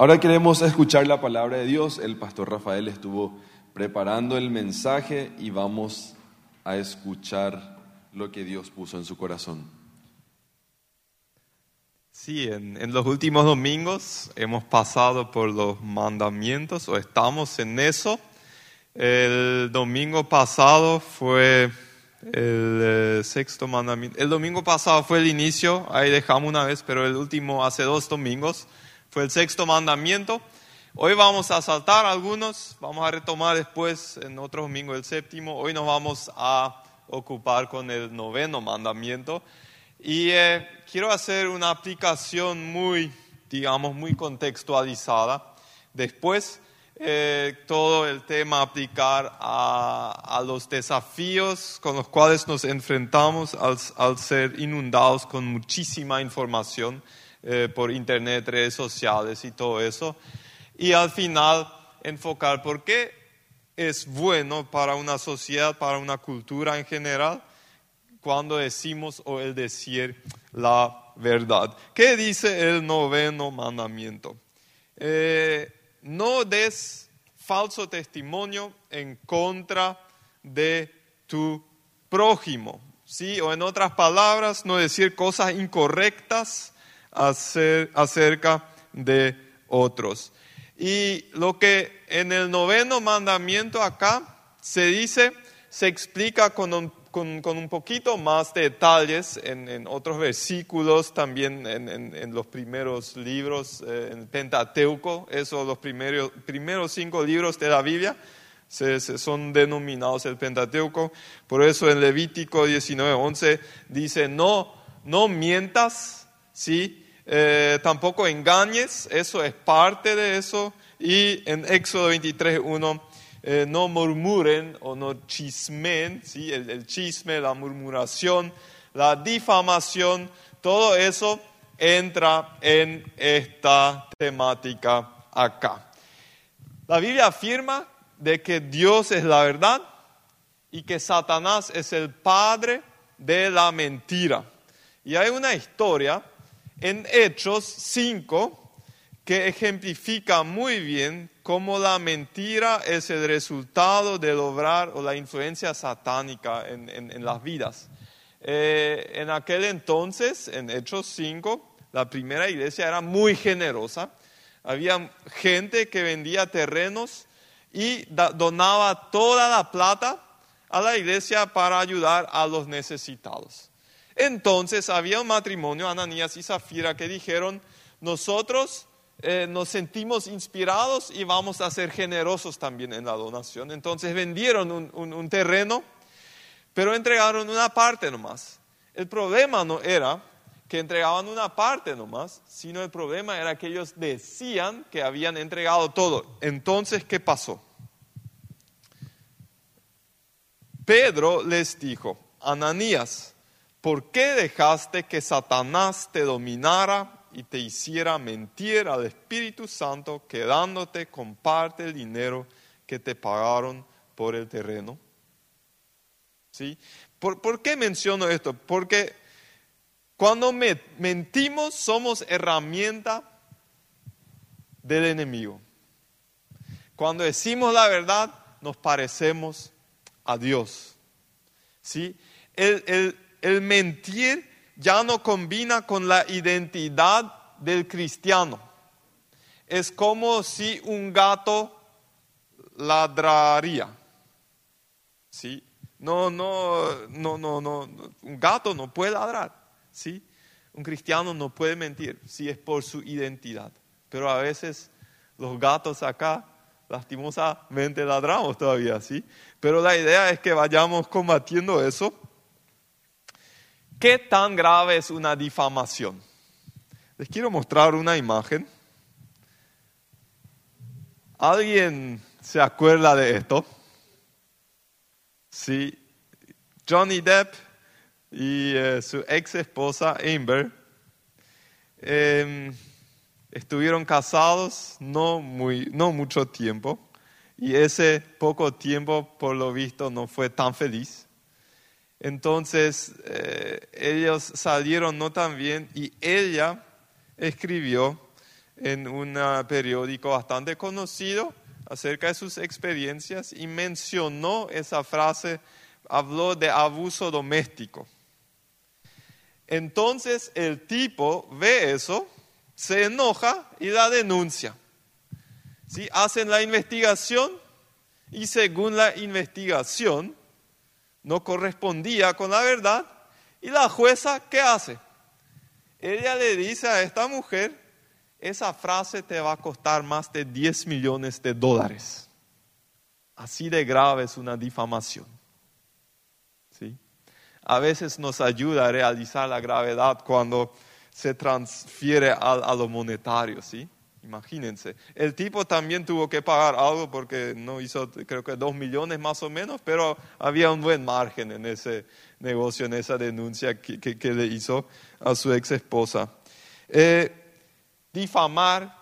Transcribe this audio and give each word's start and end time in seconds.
Ahora 0.00 0.18
queremos 0.18 0.62
escuchar 0.62 1.06
la 1.06 1.20
palabra 1.20 1.58
de 1.58 1.66
Dios. 1.66 1.98
El 1.98 2.16
pastor 2.16 2.50
Rafael 2.50 2.88
estuvo 2.88 3.36
preparando 3.74 4.38
el 4.38 4.48
mensaje 4.48 5.30
y 5.38 5.50
vamos 5.50 6.14
a 6.64 6.78
escuchar 6.78 7.76
lo 8.14 8.32
que 8.32 8.42
Dios 8.42 8.70
puso 8.70 8.96
en 8.96 9.04
su 9.04 9.18
corazón. 9.18 9.70
Sí, 12.12 12.48
en, 12.48 12.94
los 12.94 13.04
últimos 13.04 13.44
domingos 13.44 14.30
hemos 14.36 14.64
pasado 14.64 15.30
por 15.30 15.50
los 15.50 15.82
mandamientos 15.82 16.88
o 16.88 16.96
estamos 16.96 17.58
en 17.58 17.78
eso. 17.78 18.18
El 18.94 19.68
domingo 19.70 20.30
pasado 20.30 21.00
fue 21.00 21.64
el 22.22 22.32
eh, 22.32 23.20
sexto 23.22 23.68
mandamiento. 23.68 24.18
El 24.18 24.30
domingo 24.30 24.64
pasado 24.64 25.04
fue 25.04 25.18
el 25.18 25.26
inicio, 25.26 25.86
ahí 25.90 26.10
dejamos 26.10 26.48
una 26.48 26.64
vez, 26.64 26.82
pero 26.86 27.06
el 27.06 27.16
último 27.16 27.66
hace 27.66 27.82
dos 27.82 28.08
domingos 28.08 28.66
fue 29.10 29.24
el 29.24 29.30
sexto 29.30 29.66
mandamiento. 29.66 30.40
Hoy 30.94 31.14
vamos 31.14 31.50
a 31.50 31.60
saltar 31.62 32.06
algunos, 32.06 32.76
vamos 32.80 33.04
a 33.04 33.10
retomar 33.10 33.56
después 33.56 34.16
en 34.22 34.38
otro 34.38 34.62
domingo 34.62 34.94
el 34.94 35.02
séptimo. 35.02 35.58
Hoy 35.58 35.74
nos 35.74 35.84
vamos 35.84 36.30
a 36.36 36.84
ocupar 37.08 37.68
con 37.68 37.90
el 37.90 38.14
noveno 38.14 38.60
mandamiento. 38.60 39.42
Y 39.98 40.30
eh, 40.30 40.64
quiero 40.90 41.10
hacer 41.10 41.48
una 41.48 41.70
aplicación 41.70 42.72
muy, 42.72 43.12
digamos, 43.50 43.96
muy 43.96 44.14
contextualizada. 44.14 45.56
Después, 45.92 46.60
eh, 46.94 47.58
todo 47.66 48.06
el 48.06 48.22
tema 48.22 48.62
aplicar 48.62 49.36
a, 49.40 50.22
a, 50.24 50.40
los 50.42 50.68
desafíos 50.68 51.78
con 51.82 51.96
los 51.96 52.06
cuales 52.06 52.46
nos 52.46 52.64
enfrentamos 52.64 53.54
al, 53.54 53.76
al 53.96 54.18
ser 54.18 54.60
inundados 54.60 55.26
con 55.26 55.46
muchísima 55.46 56.22
información 56.22 57.02
eh, 57.42 57.68
por 57.74 57.90
internet, 57.90 58.48
redes 58.48 58.74
sociales 58.74 59.44
y 59.44 59.50
todo 59.50 59.80
eso. 59.80 60.16
Y 60.76 60.92
al 60.92 61.10
final 61.10 61.66
enfocar 62.02 62.62
por 62.62 62.84
qué 62.84 63.12
es 63.76 64.06
bueno 64.06 64.70
para 64.70 64.94
una 64.94 65.18
sociedad, 65.18 65.78
para 65.78 65.98
una 65.98 66.18
cultura 66.18 66.78
en 66.78 66.84
general, 66.84 67.42
cuando 68.20 68.58
decimos 68.58 69.22
o 69.24 69.40
el 69.40 69.54
decir 69.54 70.22
la 70.52 71.12
verdad. 71.16 71.74
¿Qué 71.94 72.16
dice 72.16 72.68
el 72.68 72.86
noveno 72.86 73.50
mandamiento? 73.50 74.36
Eh, 74.96 75.72
no 76.02 76.44
des 76.44 77.08
falso 77.36 77.88
testimonio 77.88 78.72
en 78.90 79.16
contra 79.26 79.98
de 80.42 80.92
tu 81.26 81.64
prójimo. 82.08 82.80
¿sí? 83.04 83.40
O 83.40 83.52
en 83.52 83.62
otras 83.62 83.92
palabras, 83.92 84.64
no 84.64 84.76
decir 84.76 85.14
cosas 85.14 85.54
incorrectas 85.54 86.74
acerca 87.12 88.64
de 88.92 89.36
otros. 89.68 90.32
Y 90.78 91.26
lo 91.32 91.58
que 91.58 92.04
en 92.08 92.32
el 92.32 92.50
noveno 92.50 93.00
mandamiento 93.00 93.82
acá 93.82 94.36
se 94.60 94.86
dice, 94.86 95.32
se 95.68 95.86
explica 95.86 96.50
con 96.50 96.72
un, 96.72 96.92
con, 97.10 97.42
un 97.44 97.68
poquito 97.68 98.16
más 98.16 98.54
de 98.54 98.62
detalles 98.62 99.38
en, 99.42 99.68
en 99.68 99.86
otros 99.86 100.18
versículos, 100.18 101.12
también 101.12 101.66
en, 101.66 101.88
en, 101.88 102.34
los 102.34 102.46
primeros 102.46 103.16
libros, 103.16 103.82
eh, 103.86 104.10
en 104.12 104.20
el 104.20 104.26
Pentateuco, 104.26 105.26
esos 105.30 105.66
los 105.66 105.78
primeros, 105.78 106.30
primeros 106.46 106.92
cinco 106.92 107.24
libros 107.24 107.58
de 107.58 107.68
la 107.68 107.82
Biblia. 107.82 108.16
Se, 108.68 109.00
se 109.00 109.18
son 109.18 109.52
denominados 109.52 110.26
el 110.26 110.36
Pentateuco. 110.36 111.12
Por 111.48 111.62
eso 111.62 111.90
en 111.90 112.00
Levítico 112.00 112.68
19:11 112.68 113.58
dice, 113.88 114.28
no, 114.28 114.72
no 115.04 115.26
mientas, 115.26 116.19
¿sí? 116.60 117.06
Eh, 117.24 117.78
tampoco 117.82 118.26
engañes, 118.26 119.08
eso 119.10 119.42
es 119.42 119.54
parte 119.54 120.14
de 120.14 120.36
eso. 120.36 120.74
Y 120.98 121.42
en 121.50 121.64
Éxodo 121.64 122.12
23.1, 122.12 123.00
eh, 123.42 123.64
no 123.66 123.88
murmuren 123.88 124.76
o 124.80 124.94
no 124.94 125.26
chismen, 125.26 126.20
¿sí? 126.22 126.52
el, 126.52 126.68
el 126.68 126.86
chisme, 126.86 127.40
la 127.40 127.54
murmuración, 127.54 128.52
la 128.92 129.16
difamación, 129.16 130.30
todo 130.60 130.96
eso 130.96 131.40
entra 131.78 132.58
en 132.60 133.10
esta 133.16 134.06
temática 134.18 135.08
acá. 135.32 135.90
La 136.86 136.98
Biblia 136.98 137.28
afirma 137.28 137.88
de 138.18 138.42
que 138.42 138.60
Dios 138.60 139.12
es 139.12 139.24
la 139.24 139.44
verdad 139.44 139.80
y 140.70 140.82
que 140.82 141.00
Satanás 141.00 141.72
es 141.74 141.94
el 141.94 142.10
padre 142.10 142.82
de 143.16 143.48
la 143.50 143.72
mentira. 143.72 144.44
Y 145.02 145.16
hay 145.16 145.30
una 145.30 145.54
historia 145.54 146.22
en 146.80 147.06
Hechos 147.12 147.64
5 147.64 148.56
que 149.24 149.48
ejemplifica 149.48 150.42
muy 150.42 150.80
bien 150.80 151.30
cómo 151.42 151.78
la 151.78 151.98
mentira 151.98 152.80
es 152.86 153.10
el 153.10 153.26
resultado 153.26 154.18
del 154.18 154.38
obrar 154.38 154.90
o 154.94 155.02
la 155.02 155.14
influencia 155.14 155.74
satánica 155.74 156.66
en, 156.68 157.24
las 157.24 157.42
vidas. 157.42 157.88
Eh, 158.40 159.12
en 159.14 159.30
aquel 159.30 159.64
entonces, 159.64 160.48
en 160.48 160.70
Hechos 160.70 161.06
5, 161.06 161.76
la 161.92 162.08
primera 162.08 162.48
iglesia 162.48 162.88
era 162.88 163.00
muy 163.00 163.36
generosa. 163.36 164.10
Había 164.64 165.10
gente 165.26 165.88
que 165.88 166.02
vendía 166.02 166.46
terrenos 166.46 167.26
y 167.72 168.04
donaba 168.06 169.10
toda 169.10 169.48
la 169.48 169.70
plata 169.70 170.22
a 170.68 170.80
la 170.80 170.96
iglesia 170.96 171.46
para 171.46 171.78
ayudar 171.78 172.28
a 172.32 172.46
los 172.46 172.66
necesitados. 172.66 173.69
Entonces 174.20 174.90
había 174.90 175.22
un 175.22 175.28
matrimonio, 175.28 175.88
Ananías 175.88 176.36
y 176.36 176.42
Zafira, 176.42 176.94
que 176.94 177.08
dijeron, 177.08 177.62
nosotros 178.02 178.86
eh, 179.22 179.46
nos 179.48 179.70
sentimos 179.70 180.26
inspirados 180.26 181.10
y 181.10 181.24
vamos 181.24 181.62
a 181.62 181.70
ser 181.70 181.90
generosos 181.90 182.58
también 182.58 182.92
en 182.92 183.06
la 183.06 183.12
donación. 183.12 183.70
Entonces 183.70 184.12
vendieron 184.12 184.90
un, 184.92 185.28
terreno, 185.30 185.82
pero 186.74 186.94
entregaron 186.94 187.48
una 187.48 187.70
parte 187.70 188.10
nomás. 188.10 188.60
El 188.92 189.08
problema 189.08 189.64
no 189.64 189.80
era 189.80 190.22
que 190.68 190.80
entregaban 190.80 191.26
una 191.26 191.56
parte 191.56 191.96
nomás, 191.96 192.42
sino 192.46 192.82
el 192.82 192.90
problema 192.90 193.38
era 193.38 193.56
que 193.56 193.68
ellos 193.68 193.94
decían 193.96 194.84
que 194.90 195.02
habían 195.02 195.38
entregado 195.38 195.92
todo. 195.92 196.26
Entonces, 196.42 197.04
¿qué 197.04 197.20
pasó? 197.20 197.62
Pedro 200.84 201.42
les 201.42 201.78
dijo, 201.78 202.18
Ananías, 202.38 203.34
¿por 203.80 204.10
qué 204.10 204.34
dejaste 204.34 205.04
que 205.04 205.20
Satanás 205.20 206.10
te 206.12 206.20
dominara 206.20 207.24
y 207.32 207.42
te 207.42 207.58
hiciera 207.58 208.18
mentir 208.18 208.88
al 208.88 209.06
Espíritu 209.06 209.68
Santo 209.68 210.26
quedándote 210.26 211.06
con 211.06 211.34
parte 211.34 211.84
del 211.84 211.94
dinero 211.94 212.46
que 212.86 212.98
te 212.98 213.14
pagaron 213.14 213.86
por 214.14 214.34
el 214.34 214.48
terreno? 214.48 214.98
¿Sí? 216.50 216.76
¿Por, 217.18 217.62
qué 217.62 217.76
menciono 217.76 218.28
esto? 218.28 218.52
Porque 218.52 219.14
cuando 220.16 220.52
mentimos 220.52 221.74
somos 221.74 222.24
herramienta 222.28 223.22
del 224.82 225.04
enemigo. 225.06 225.60
Cuando 226.96 227.24
decimos 227.24 227.72
la 227.72 227.88
verdad 227.88 228.34
nos 228.60 228.76
parecemos 228.76 229.72
a 230.24 230.36
Dios. 230.36 230.96
¿Sí? 231.80 232.16
El, 232.54 232.84
el, 232.86 233.29
el 233.42 233.60
mentir 233.60 234.48
ya 234.76 235.02
no 235.02 235.22
combina 235.22 235.86
con 235.86 236.08
la 236.08 236.24
identidad 236.28 237.32
del 237.58 237.86
cristiano. 237.86 238.58
Es 239.66 239.92
como 239.92 240.42
si 240.42 240.80
un 240.84 241.12
gato 241.12 241.78
ladraría. 242.76 243.88
¿Sí? 245.30 245.62
No, 245.98 246.30
no, 246.30 247.06
no, 247.08 247.38
no, 247.38 247.60
no. 247.60 247.80
Un 248.22 248.40
gato 248.40 248.74
no 248.74 248.92
puede 248.92 249.12
ladrar. 249.12 249.54
¿Sí? 249.92 250.24
Un 250.72 250.82
cristiano 250.82 251.34
no 251.34 251.54
puede 251.54 251.76
mentir 251.76 252.18
si 252.26 252.48
es 252.48 252.56
por 252.56 252.82
su 252.82 253.02
identidad. 253.02 253.72
Pero 254.08 254.30
a 254.30 254.38
veces 254.38 254.90
los 255.36 255.58
gatos 255.58 256.02
acá 256.02 256.46
lastimosamente 256.88 258.04
ladramos 258.04 258.58
todavía, 258.58 259.00
¿sí? 259.00 259.24
Pero 259.60 259.80
la 259.80 259.96
idea 259.96 260.30
es 260.30 260.40
que 260.40 260.52
vayamos 260.52 261.06
combatiendo 261.06 261.86
eso 261.86 262.12
¿Qué 264.00 264.18
tan 264.18 264.56
grave 264.56 264.96
es 264.96 265.10
una 265.10 265.36
difamación? 265.36 266.18
Les 267.18 267.28
quiero 267.28 267.50
mostrar 267.50 267.94
una 267.94 268.16
imagen. 268.16 268.66
¿Alguien 271.38 272.18
se 272.40 272.62
acuerda 272.62 273.14
de 273.14 273.36
esto? 273.36 273.62
Sí, 275.50 275.98
Johnny 276.88 277.20
Depp 277.20 277.52
y 278.30 278.72
eh, 278.74 279.02
su 279.02 279.22
ex 279.28 279.56
esposa 279.56 280.16
Amber 280.24 280.72
em, 281.98 282.74
estuvieron 283.50 284.06
casados 284.06 284.96
no, 284.98 285.40
muy, 285.40 285.90
no 285.92 286.10
mucho 286.10 286.46
tiempo 286.46 287.10
y 287.58 287.74
ese 287.74 288.22
poco 288.38 288.72
tiempo 288.72 289.36
por 289.38 289.54
lo 289.56 289.74
visto 289.74 290.08
no 290.08 290.26
fue 290.26 290.48
tan 290.48 290.74
feliz. 290.74 291.26
Entonces 292.20 293.12
eh, 293.24 293.88
ellos 293.94 294.52
salieron 294.54 295.16
no 295.16 295.32
tan 295.32 295.56
bien 295.56 295.88
y 295.94 296.12
ella 296.20 296.84
escribió 297.38 298.20
en 298.76 299.08
un 299.08 299.38
periódico 299.66 300.30
bastante 300.30 300.76
conocido 300.76 301.54
acerca 301.88 302.28
de 302.28 302.34
sus 302.34 302.58
experiencias 302.58 303.54
y 303.54 303.66
mencionó 303.66 304.68
esa 304.70 305.02
frase, 305.02 305.60
habló 306.08 306.54
de 306.54 306.68
abuso 306.68 307.30
doméstico. 307.30 308.06
Entonces 309.66 310.52
el 310.54 310.86
tipo 310.86 311.48
ve 311.52 311.92
eso, 311.92 312.28
se 312.74 313.04
enoja 313.04 313.70
y 313.80 313.88
la 313.88 314.10
denuncia. 314.10 314.76
¿Sí? 315.88 316.06
Hacen 316.12 316.50
la 316.50 316.62
investigación 316.62 317.50
y 318.30 318.46
según 318.46 318.96
la 318.96 319.16
investigación 319.16 320.36
no 321.22 321.44
correspondía 321.44 322.34
con 322.34 322.50
la 322.50 322.62
verdad 322.62 323.06
y 323.60 323.70
la 323.70 323.88
jueza, 323.88 324.40
¿qué 324.48 324.60
hace? 324.60 324.98
Ella 325.98 326.34
le 326.34 326.56
dice 326.56 326.88
a 326.88 327.02
esta 327.02 327.28
mujer, 327.28 327.78
esa 328.38 328.72
frase 328.72 329.22
te 329.22 329.38
va 329.38 329.52
a 329.52 329.56
costar 329.56 330.02
más 330.02 330.32
de 330.32 330.44
10 330.44 330.86
millones 330.86 331.42
de 331.42 331.52
dólares. 331.52 332.28
Así 333.36 333.68
de 333.68 333.84
grave 333.84 334.24
es 334.24 334.36
una 334.38 334.56
difamación. 334.56 335.26
¿Sí? 336.78 336.96
A 337.62 337.78
veces 337.78 338.18
nos 338.18 338.40
ayuda 338.40 338.86
a 338.86 338.92
realizar 338.92 339.48
la 339.48 339.60
gravedad 339.60 340.24
cuando 340.24 340.72
se 341.10 341.34
transfiere 341.34 342.30
a, 342.30 342.36
a 342.36 342.74
lo 342.74 342.88
monetario, 342.88 343.60
¿sí? 343.60 343.88
Imagínense. 344.22 344.96
El 345.14 345.34
tipo 345.34 345.64
también 345.64 346.04
tuvo 346.04 346.28
que 346.28 346.42
pagar 346.42 346.74
algo 346.74 347.10
porque 347.10 347.54
no 347.56 347.80
hizo, 347.80 348.10
creo 348.10 348.44
que 348.44 348.56
dos 348.56 348.74
millones 348.74 349.18
más 349.18 349.42
o 349.42 349.48
menos, 349.48 349.80
pero 349.82 350.16
había 350.38 350.70
un 350.70 350.82
buen 350.82 351.04
margen 351.04 351.52
en 351.52 351.64
ese 351.64 352.04
negocio, 352.38 352.84
en 352.86 352.92
esa 352.94 353.16
denuncia 353.16 353.80
que, 353.80 353.98
que, 353.98 354.34
le 354.34 354.44
hizo 354.44 354.86
a 355.20 355.34
su 355.34 355.52
ex 355.54 355.70
esposa. 355.70 356.30
Eh, 356.88 357.32
difamar, 358.12 358.94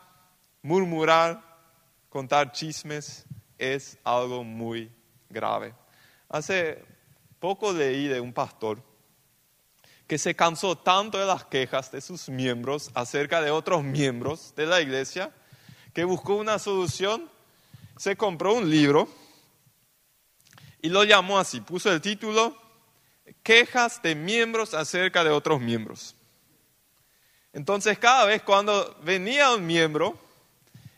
murmurar, 0.63 1.43
contar 2.09 2.53
chismes 2.53 3.27
es 3.59 3.99
algo 4.05 4.45
muy 4.45 4.91
grave. 5.29 5.75
Hace 6.29 6.85
poco 7.41 7.73
leí 7.73 8.07
de 8.07 8.21
un 8.21 8.33
pastor 8.33 8.88
que 10.09 10.17
se 10.17 10.35
cansó 10.35 10.77
tanto 10.77 11.19
de 11.19 11.27
las 11.27 11.45
quejas 11.45 11.93
de 11.93 12.01
sus 12.01 12.31
miembros 12.31 12.91
acerca 12.95 13.43
de 13.43 13.51
otros 13.51 13.85
miembros 13.85 14.55
de 14.57 14.65
la 14.65 14.81
iglesia, 14.81 15.31
que 15.93 16.03
buscó 16.05 16.37
una 16.37 16.59
solución, 16.59 17.31
se 17.99 18.17
compró 18.17 18.55
un 18.55 18.71
libro 18.71 19.07
y 20.81 20.89
lo 20.89 21.05
llamó 21.05 21.39
así, 21.39 21.61
puso 21.61 21.93
el 21.93 22.01
título, 22.01 22.57
Quejas 23.43 24.01
de 24.01 24.15
miembros 24.15 24.73
acerca 24.73 25.23
de 25.23 25.31
otros 25.31 25.61
miembros. 25.61 26.17
Entonces 27.53 27.99
cada 27.99 28.25
vez 28.25 28.43
cuando 28.43 28.97
venía 29.03 29.53
un 29.53 29.67
miembro 29.67 30.19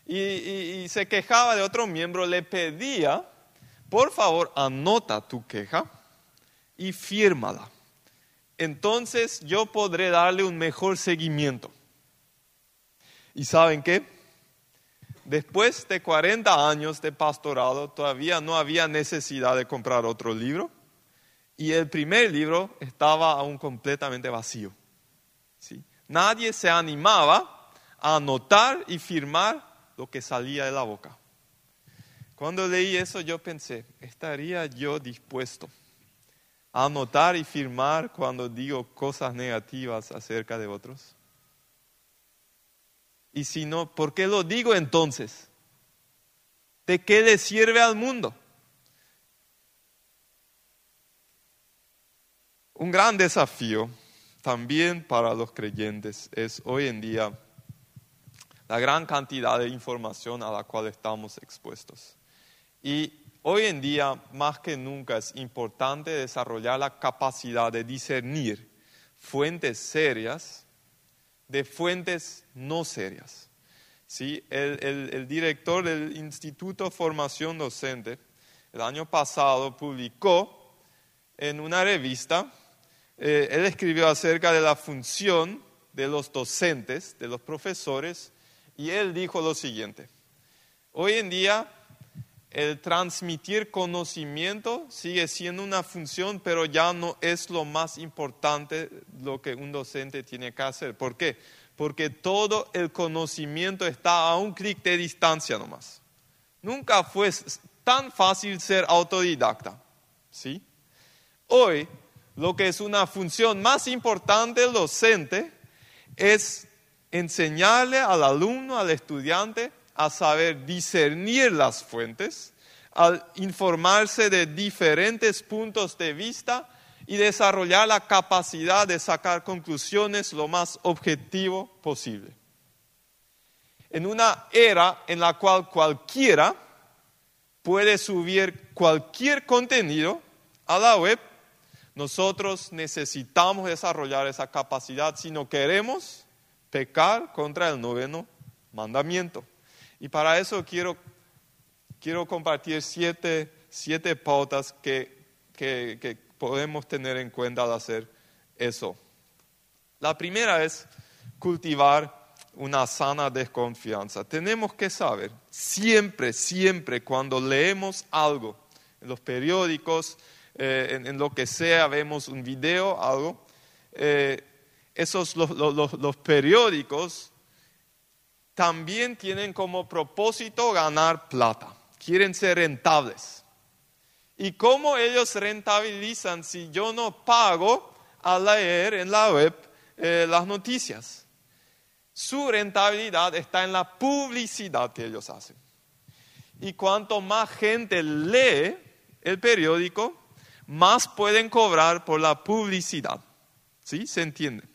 y, 0.05 0.17
y 0.17 0.89
se 0.89 1.07
quejaba 1.07 1.57
de 1.57 1.61
otro 1.61 1.85
miembro, 1.85 2.25
le 2.25 2.43
pedía, 2.43 3.27
por 3.89 4.11
favor, 4.13 4.53
anota 4.55 5.19
tu 5.19 5.45
queja 5.45 5.83
y 6.77 6.93
fírmala 6.93 7.69
entonces 8.61 9.39
yo 9.39 9.65
podré 9.65 10.11
darle 10.11 10.43
un 10.43 10.55
mejor 10.55 10.95
seguimiento. 10.95 11.71
¿Y 13.33 13.45
saben 13.45 13.81
qué? 13.81 14.07
Después 15.25 15.87
de 15.87 16.03
40 16.03 16.69
años 16.69 17.01
de 17.01 17.11
pastorado, 17.11 17.89
todavía 17.89 18.39
no 18.39 18.55
había 18.55 18.87
necesidad 18.87 19.55
de 19.55 19.65
comprar 19.65 20.05
otro 20.05 20.35
libro 20.35 20.69
y 21.57 21.71
el 21.71 21.89
primer 21.89 22.31
libro 22.31 22.77
estaba 22.79 23.31
aún 23.31 23.57
completamente 23.57 24.29
vacío. 24.29 24.71
¿sí? 25.57 25.83
Nadie 26.07 26.53
se 26.53 26.69
animaba 26.69 27.71
a 27.97 28.17
anotar 28.17 28.83
y 28.85 28.99
firmar 28.99 29.91
lo 29.97 30.05
que 30.05 30.21
salía 30.21 30.65
de 30.65 30.71
la 30.71 30.83
boca. 30.83 31.17
Cuando 32.35 32.67
leí 32.67 32.95
eso 32.95 33.21
yo 33.21 33.39
pensé, 33.39 33.85
¿estaría 33.99 34.67
yo 34.67 34.99
dispuesto 34.99 35.67
anotar 36.71 37.35
y 37.35 37.43
firmar 37.43 38.11
cuando 38.11 38.47
digo 38.47 38.87
cosas 38.93 39.33
negativas 39.33 40.11
acerca 40.11 40.57
de 40.57 40.67
otros? 40.67 41.15
Y 43.33 43.45
si 43.45 43.65
no, 43.65 43.93
¿por 43.93 44.13
qué 44.13 44.27
lo 44.27 44.43
digo 44.43 44.75
entonces? 44.75 45.49
¿De 46.85 47.03
qué 47.03 47.21
le 47.21 47.37
sirve 47.37 47.81
al 47.81 47.95
mundo? 47.95 48.33
Un 52.73 52.91
gran 52.91 53.17
desafío 53.17 53.89
también 54.41 55.05
para 55.05 55.33
los 55.33 55.51
creyentes 55.51 56.29
es 56.33 56.61
hoy 56.65 56.87
en 56.87 56.99
día 56.99 57.31
la 58.67 58.79
gran 58.79 59.05
cantidad 59.05 59.59
de 59.59 59.67
información 59.67 60.41
a 60.41 60.49
la 60.49 60.63
cual 60.63 60.87
estamos 60.87 61.37
expuestos. 61.37 62.15
Y 62.81 63.20
Hoy 63.43 63.65
en 63.65 63.81
día, 63.81 64.21
más 64.33 64.59
que 64.59 64.77
nunca, 64.77 65.17
es 65.17 65.33
importante 65.35 66.11
desarrollar 66.11 66.79
la 66.79 66.99
capacidad 66.99 67.71
de 67.71 67.83
discernir 67.83 68.69
fuentes 69.17 69.79
serias 69.79 70.67
de 71.47 71.63
fuentes 71.65 72.45
no 72.53 72.85
serias. 72.85 73.49
¿Sí? 74.05 74.45
El, 74.51 75.27
director 75.27 75.83
del 75.83 76.15
Instituto 76.17 76.83
de 76.83 76.91
Formación 76.91 77.57
Docente 77.57 78.19
el 78.73 78.81
año 78.81 79.09
pasado 79.09 79.75
publicó 79.75 80.77
en 81.35 81.59
una 81.59 81.83
revista, 81.83 82.53
eh, 83.17 83.47
él 83.49 83.65
escribió 83.65 84.07
acerca 84.07 84.51
de 84.51 84.61
la 84.61 84.75
función 84.75 85.63
de 85.93 86.07
los 86.07 86.31
docentes, 86.31 87.17
de 87.17 87.27
los 87.27 87.41
profesores, 87.41 88.31
y 88.77 88.91
él 88.91 89.13
dijo 89.15 89.41
lo 89.41 89.55
siguiente, 89.55 90.07
hoy 90.91 91.13
en 91.13 91.29
día 91.29 91.67
el 92.51 92.81
transmitir 92.81 93.71
conocimiento 93.71 94.85
sigue 94.89 95.27
siendo 95.29 95.63
una 95.63 95.83
función, 95.83 96.41
pero 96.41 96.65
ya 96.65 96.91
no 96.91 97.17
es 97.21 97.49
lo 97.49 97.63
más 97.63 97.97
importante 97.97 98.89
lo 99.21 99.41
que 99.41 99.55
un 99.55 99.71
docente 99.71 100.21
tiene 100.21 100.53
que 100.53 100.61
hacer. 100.61 100.97
¿Por 100.97 101.15
qué? 101.15 101.37
Porque 101.77 102.09
todo 102.09 102.69
el 102.73 102.91
conocimiento 102.91 103.87
está 103.87 104.29
a 104.29 104.35
un 104.35 104.53
clic 104.53 104.83
de 104.83 104.97
distancia 104.97 105.57
nomás. 105.57 106.01
Nunca 106.61 107.05
fue 107.05 107.29
tan 107.85 108.11
fácil 108.11 108.59
ser 108.59 108.85
autodidacta. 108.87 109.81
¿sí? 110.29 110.61
Hoy, 111.47 111.87
lo 112.35 112.55
que 112.55 112.67
es 112.67 112.81
una 112.81 113.07
función 113.07 113.61
más 113.61 113.87
importante 113.87 114.61
del 114.61 114.73
docente 114.73 115.51
es 116.17 116.67
enseñarle 117.11 117.97
al 117.97 118.23
alumno, 118.23 118.77
al 118.77 118.89
estudiante, 118.89 119.71
a 120.05 120.09
saber 120.09 120.65
discernir 120.65 121.51
las 121.51 121.83
fuentes, 121.83 122.53
al 122.93 123.25
informarse 123.35 124.29
de 124.29 124.45
diferentes 124.45 125.41
puntos 125.43 125.97
de 125.97 126.13
vista 126.13 126.67
y 127.07 127.17
desarrollar 127.17 127.87
la 127.87 128.01
capacidad 128.01 128.87
de 128.87 128.99
sacar 128.99 129.43
conclusiones 129.43 130.33
lo 130.33 130.47
más 130.47 130.79
objetivo 130.83 131.71
posible. 131.81 132.33
En 133.89 134.05
una 134.05 134.45
era 134.51 135.03
en 135.07 135.19
la 135.19 135.37
cual 135.37 135.69
cualquiera 135.69 136.55
puede 137.61 137.97
subir 137.97 138.69
cualquier 138.73 139.45
contenido 139.45 140.21
a 140.65 140.79
la 140.79 140.95
web, 140.95 141.19
nosotros 141.93 142.71
necesitamos 142.71 143.67
desarrollar 143.67 144.27
esa 144.27 144.49
capacidad 144.49 145.15
si 145.15 145.29
no 145.29 145.49
queremos 145.49 146.25
pecar 146.69 147.33
contra 147.33 147.69
el 147.69 147.79
noveno 147.79 148.25
mandamiento. 148.71 149.43
Y 150.01 150.09
para 150.09 150.39
eso 150.39 150.65
quiero, 150.65 150.97
quiero 151.99 152.25
compartir 152.25 152.81
siete, 152.81 153.53
siete 153.69 154.15
pautas 154.15 154.73
que, 154.81 155.27
que, 155.53 156.17
podemos 156.39 156.87
tener 156.87 157.17
en 157.17 157.29
cuenta 157.29 157.61
al 157.65 157.73
hacer 157.73 158.09
eso. 158.57 158.95
La 159.99 160.17
primera 160.17 160.63
es 160.63 160.87
cultivar 161.37 162.33
una 162.55 162.87
sana 162.87 163.29
desconfianza. 163.29 164.23
Tenemos 164.23 164.73
que 164.73 164.89
saber, 164.89 165.29
siempre, 165.51 166.33
siempre, 166.33 167.03
cuando 167.03 167.39
leemos 167.39 168.03
algo, 168.09 168.57
en 169.01 169.07
los 169.07 169.19
periódicos, 169.19 170.17
eh, 170.55 170.99
en, 171.05 171.15
lo 171.19 171.29
que 171.29 171.45
sea, 171.45 171.87
vemos 171.87 172.27
un 172.27 172.41
video, 172.41 172.99
algo, 172.99 173.45
eh, 173.91 174.41
esos, 174.95 175.35
los, 175.35 175.51
los 175.51 176.17
periódicos 176.17 177.30
también 178.61 179.15
tienen 179.15 179.53
como 179.53 179.89
propósito 179.89 180.71
ganar 180.71 181.27
plata, 181.27 181.75
quieren 181.97 182.35
ser 182.35 182.59
rentables. 182.59 183.43
¿Y 184.37 184.51
cómo 184.51 184.97
ellos 184.97 185.33
rentabilizan 185.33 186.43
si 186.43 186.69
yo 186.69 186.93
no 186.93 187.25
pago 187.25 187.91
a 188.21 188.37
leer 188.37 188.93
en 188.93 189.09
la 189.09 189.31
web 189.31 189.55
eh, 189.97 190.27
las 190.29 190.45
noticias? 190.45 191.25
Su 192.13 192.51
rentabilidad 192.51 193.33
está 193.33 193.63
en 193.63 193.73
la 193.73 193.97
publicidad 193.97 194.93
que 194.93 195.05
ellos 195.05 195.31
hacen. 195.31 195.55
Y 196.59 196.73
cuanto 196.73 197.19
más 197.19 197.49
gente 197.49 198.03
lee 198.03 198.77
el 199.21 199.39
periódico, 199.39 200.21
más 200.67 201.07
pueden 201.07 201.49
cobrar 201.49 202.05
por 202.05 202.21
la 202.21 202.43
publicidad. 202.43 203.19
¿Sí? 203.83 204.05
¿Se 204.05 204.21
entiende? 204.21 204.65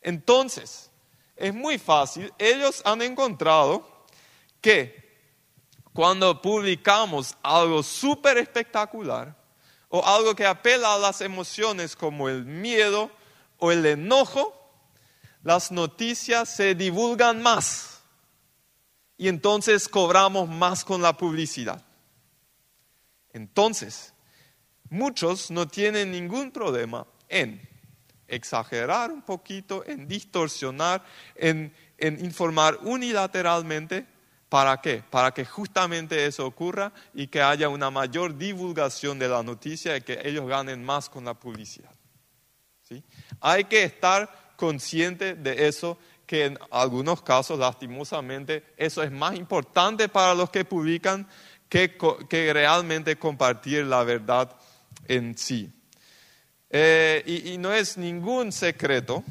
Entonces, 0.00 0.90
es 1.36 1.54
muy 1.54 1.78
fácil. 1.78 2.32
Ellos 2.38 2.82
han 2.84 3.02
encontrado 3.02 4.06
que 4.60 5.02
cuando 5.92 6.40
publicamos 6.40 7.36
algo 7.42 7.82
súper 7.82 8.38
espectacular 8.38 9.36
o 9.88 10.04
algo 10.04 10.34
que 10.34 10.46
apela 10.46 10.94
a 10.94 10.98
las 10.98 11.20
emociones 11.20 11.96
como 11.96 12.28
el 12.28 12.44
miedo 12.44 13.10
o 13.58 13.72
el 13.72 13.84
enojo, 13.84 14.58
las 15.42 15.70
noticias 15.70 16.48
se 16.48 16.74
divulgan 16.74 17.42
más 17.42 18.00
y 19.18 19.28
entonces 19.28 19.88
cobramos 19.88 20.48
más 20.48 20.84
con 20.84 21.02
la 21.02 21.16
publicidad. 21.16 21.84
Entonces, 23.32 24.14
muchos 24.88 25.50
no 25.50 25.68
tienen 25.68 26.10
ningún 26.10 26.50
problema 26.50 27.06
en 27.28 27.71
exagerar 28.32 29.12
un 29.12 29.22
poquito, 29.22 29.84
en 29.86 30.08
distorsionar, 30.08 31.04
en, 31.36 31.72
informar 31.98 32.78
unilateralmente. 32.82 34.06
¿Para 34.48 34.80
qué? 34.80 35.02
Para 35.08 35.32
que 35.32 35.44
justamente 35.44 36.26
eso 36.26 36.46
ocurra 36.46 36.92
y 37.14 37.26
que 37.28 37.40
haya 37.40 37.68
una 37.68 37.90
mayor 37.90 38.36
divulgación 38.36 39.18
de 39.18 39.28
la 39.28 39.42
noticia 39.42 39.96
y 39.96 40.02
que 40.02 40.20
ellos 40.24 40.46
ganen 40.46 40.84
más 40.84 41.08
con 41.08 41.24
la 41.24 41.34
publicidad. 41.34 41.94
¿Sí? 42.82 43.02
Hay 43.40 43.64
que 43.64 43.84
estar 43.84 44.54
consciente 44.56 45.34
de 45.34 45.68
eso, 45.68 45.98
que 46.26 46.46
en 46.46 46.58
algunos 46.70 47.22
casos, 47.22 47.58
lastimosamente, 47.58 48.74
eso 48.76 49.02
es 49.02 49.10
más 49.10 49.36
importante 49.36 50.08
para 50.08 50.34
los 50.34 50.50
que 50.50 50.64
publican 50.64 51.26
que, 51.68 51.96
que 52.28 52.52
realmente 52.52 53.16
compartir 53.16 53.84
la 53.84 54.02
verdad 54.04 54.54
en 55.08 55.36
sí. 55.36 55.72
Eh, 56.74 57.22
y, 57.44 57.58
no 57.58 57.70
es 57.70 57.98
ningún 57.98 58.50
secreto 58.50 59.22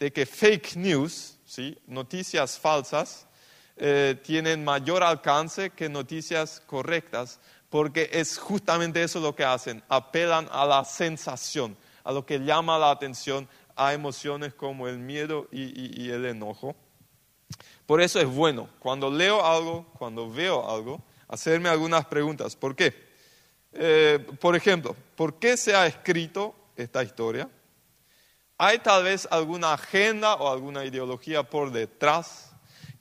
de 0.00 0.12
que 0.12 0.26
fake 0.26 0.74
news, 0.74 1.38
¿sí? 1.46 1.78
noticias 1.86 2.58
falsas, 2.58 3.28
eh, 3.76 4.20
tienen 4.24 4.64
mayor 4.64 5.04
alcance 5.04 5.70
que 5.70 5.88
noticias 5.88 6.60
correctas, 6.66 7.38
porque 7.70 8.10
es 8.12 8.38
justamente 8.38 9.04
eso 9.04 9.20
lo 9.20 9.36
que 9.36 9.44
hacen, 9.44 9.84
apelan 9.88 10.48
a 10.50 10.66
la 10.66 10.84
sensación, 10.84 11.76
a 12.02 12.10
lo 12.10 12.26
que 12.26 12.40
llama 12.40 12.76
la 12.76 12.90
atención, 12.90 13.48
a 13.76 13.94
emociones 13.94 14.52
como 14.52 14.88
el 14.88 14.98
miedo 14.98 15.46
y, 15.52 16.10
el 16.10 16.26
enojo. 16.26 16.74
Por 17.86 18.00
eso 18.00 18.18
es 18.18 18.26
bueno, 18.26 18.68
cuando 18.80 19.12
leo 19.12 19.46
algo, 19.46 19.86
cuando 19.96 20.28
veo 20.28 20.68
algo, 20.68 21.00
hacerme 21.28 21.68
algunas 21.68 22.04
preguntas. 22.06 22.56
¿Por 22.56 22.74
qué? 22.74 22.94
Eh, 23.72 24.26
por 24.40 24.56
ejemplo, 24.56 24.96
¿por 25.14 25.38
qué 25.38 25.56
se 25.56 25.76
ha 25.76 25.86
escrito 25.86 26.63
esta 26.76 27.02
historia. 27.02 27.48
Hay 28.56 28.78
tal 28.78 29.04
vez 29.04 29.26
alguna 29.30 29.72
agenda 29.72 30.34
o 30.34 30.50
alguna 30.50 30.84
ideología 30.84 31.42
por 31.42 31.72
detrás. 31.72 32.52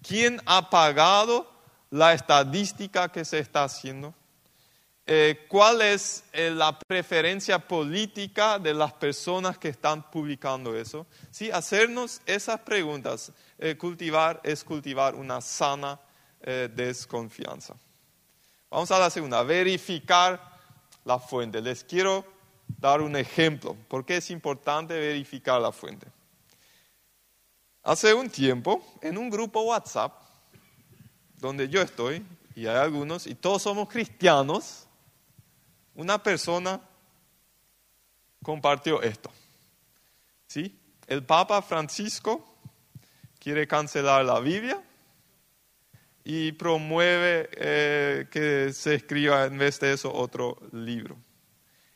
¿Quién 0.01 0.41
ha 0.45 0.69
pagado 0.69 1.49
la 1.91 2.13
estadística 2.13 3.09
que 3.09 3.23
se 3.23 3.39
está 3.39 3.63
haciendo? 3.63 4.13
Eh, 5.05 5.45
¿Cuál 5.49 5.81
es 5.81 6.23
eh, 6.31 6.49
la 6.49 6.79
preferencia 6.79 7.59
política 7.59 8.57
de 8.57 8.73
las 8.73 8.93
personas 8.93 9.57
que 9.57 9.67
están 9.67 10.09
publicando 10.09 10.77
eso? 10.77 11.05
Sí, 11.29 11.51
hacernos 11.51 12.21
esas 12.25 12.61
preguntas, 12.61 13.33
eh, 13.59 13.75
cultivar 13.77 14.39
es 14.43 14.63
cultivar 14.63 15.15
una 15.15 15.41
sana 15.41 15.99
desconfianza. 16.75 17.73
Vamos 18.69 18.91
a 18.91 18.99
la 18.99 19.09
segunda, 19.09 19.43
verificar 19.43 20.59
la 21.05 21.17
fuente. 21.17 21.61
Les 21.61 21.85
quiero 21.85 22.25
dar 22.67 23.01
un 23.01 23.15
ejemplo, 23.15 23.75
porque 23.87 24.17
es 24.17 24.29
importante 24.29 24.93
verificar 24.93 25.61
la 25.61 25.71
fuente. 25.71 26.07
Hace 27.83 28.13
un 28.13 28.29
tiempo, 28.29 28.83
en 29.01 29.17
un 29.17 29.29
grupo 29.29 29.61
WhatsApp, 29.61 30.13
donde 31.37 31.67
yo 31.67 31.81
estoy, 31.81 32.25
y 32.55 32.67
hay 32.67 32.77
algunos, 32.77 33.27
y 33.27 33.35
todos 33.35 33.61
somos 33.61 33.89
cristianos, 33.89 34.87
una 35.95 36.21
persona 36.21 36.79
compartió 38.41 39.01
esto. 39.01 39.31
¿Sí? 40.47 40.79
El 41.07 41.25
Papa 41.25 41.61
Francisco 41.61 42.55
quiere 43.39 43.67
cancelar 43.67 44.23
la 44.23 44.39
Biblia 44.39 44.81
y 46.23 46.53
promueve 46.53 47.49
eh, 47.53 48.27
que 48.31 48.71
se 48.71 48.95
escriba 48.95 49.45
en 49.45 49.57
vez 49.57 49.79
de 49.79 49.93
eso 49.93 50.13
otro 50.13 50.57
libro. 50.71 51.17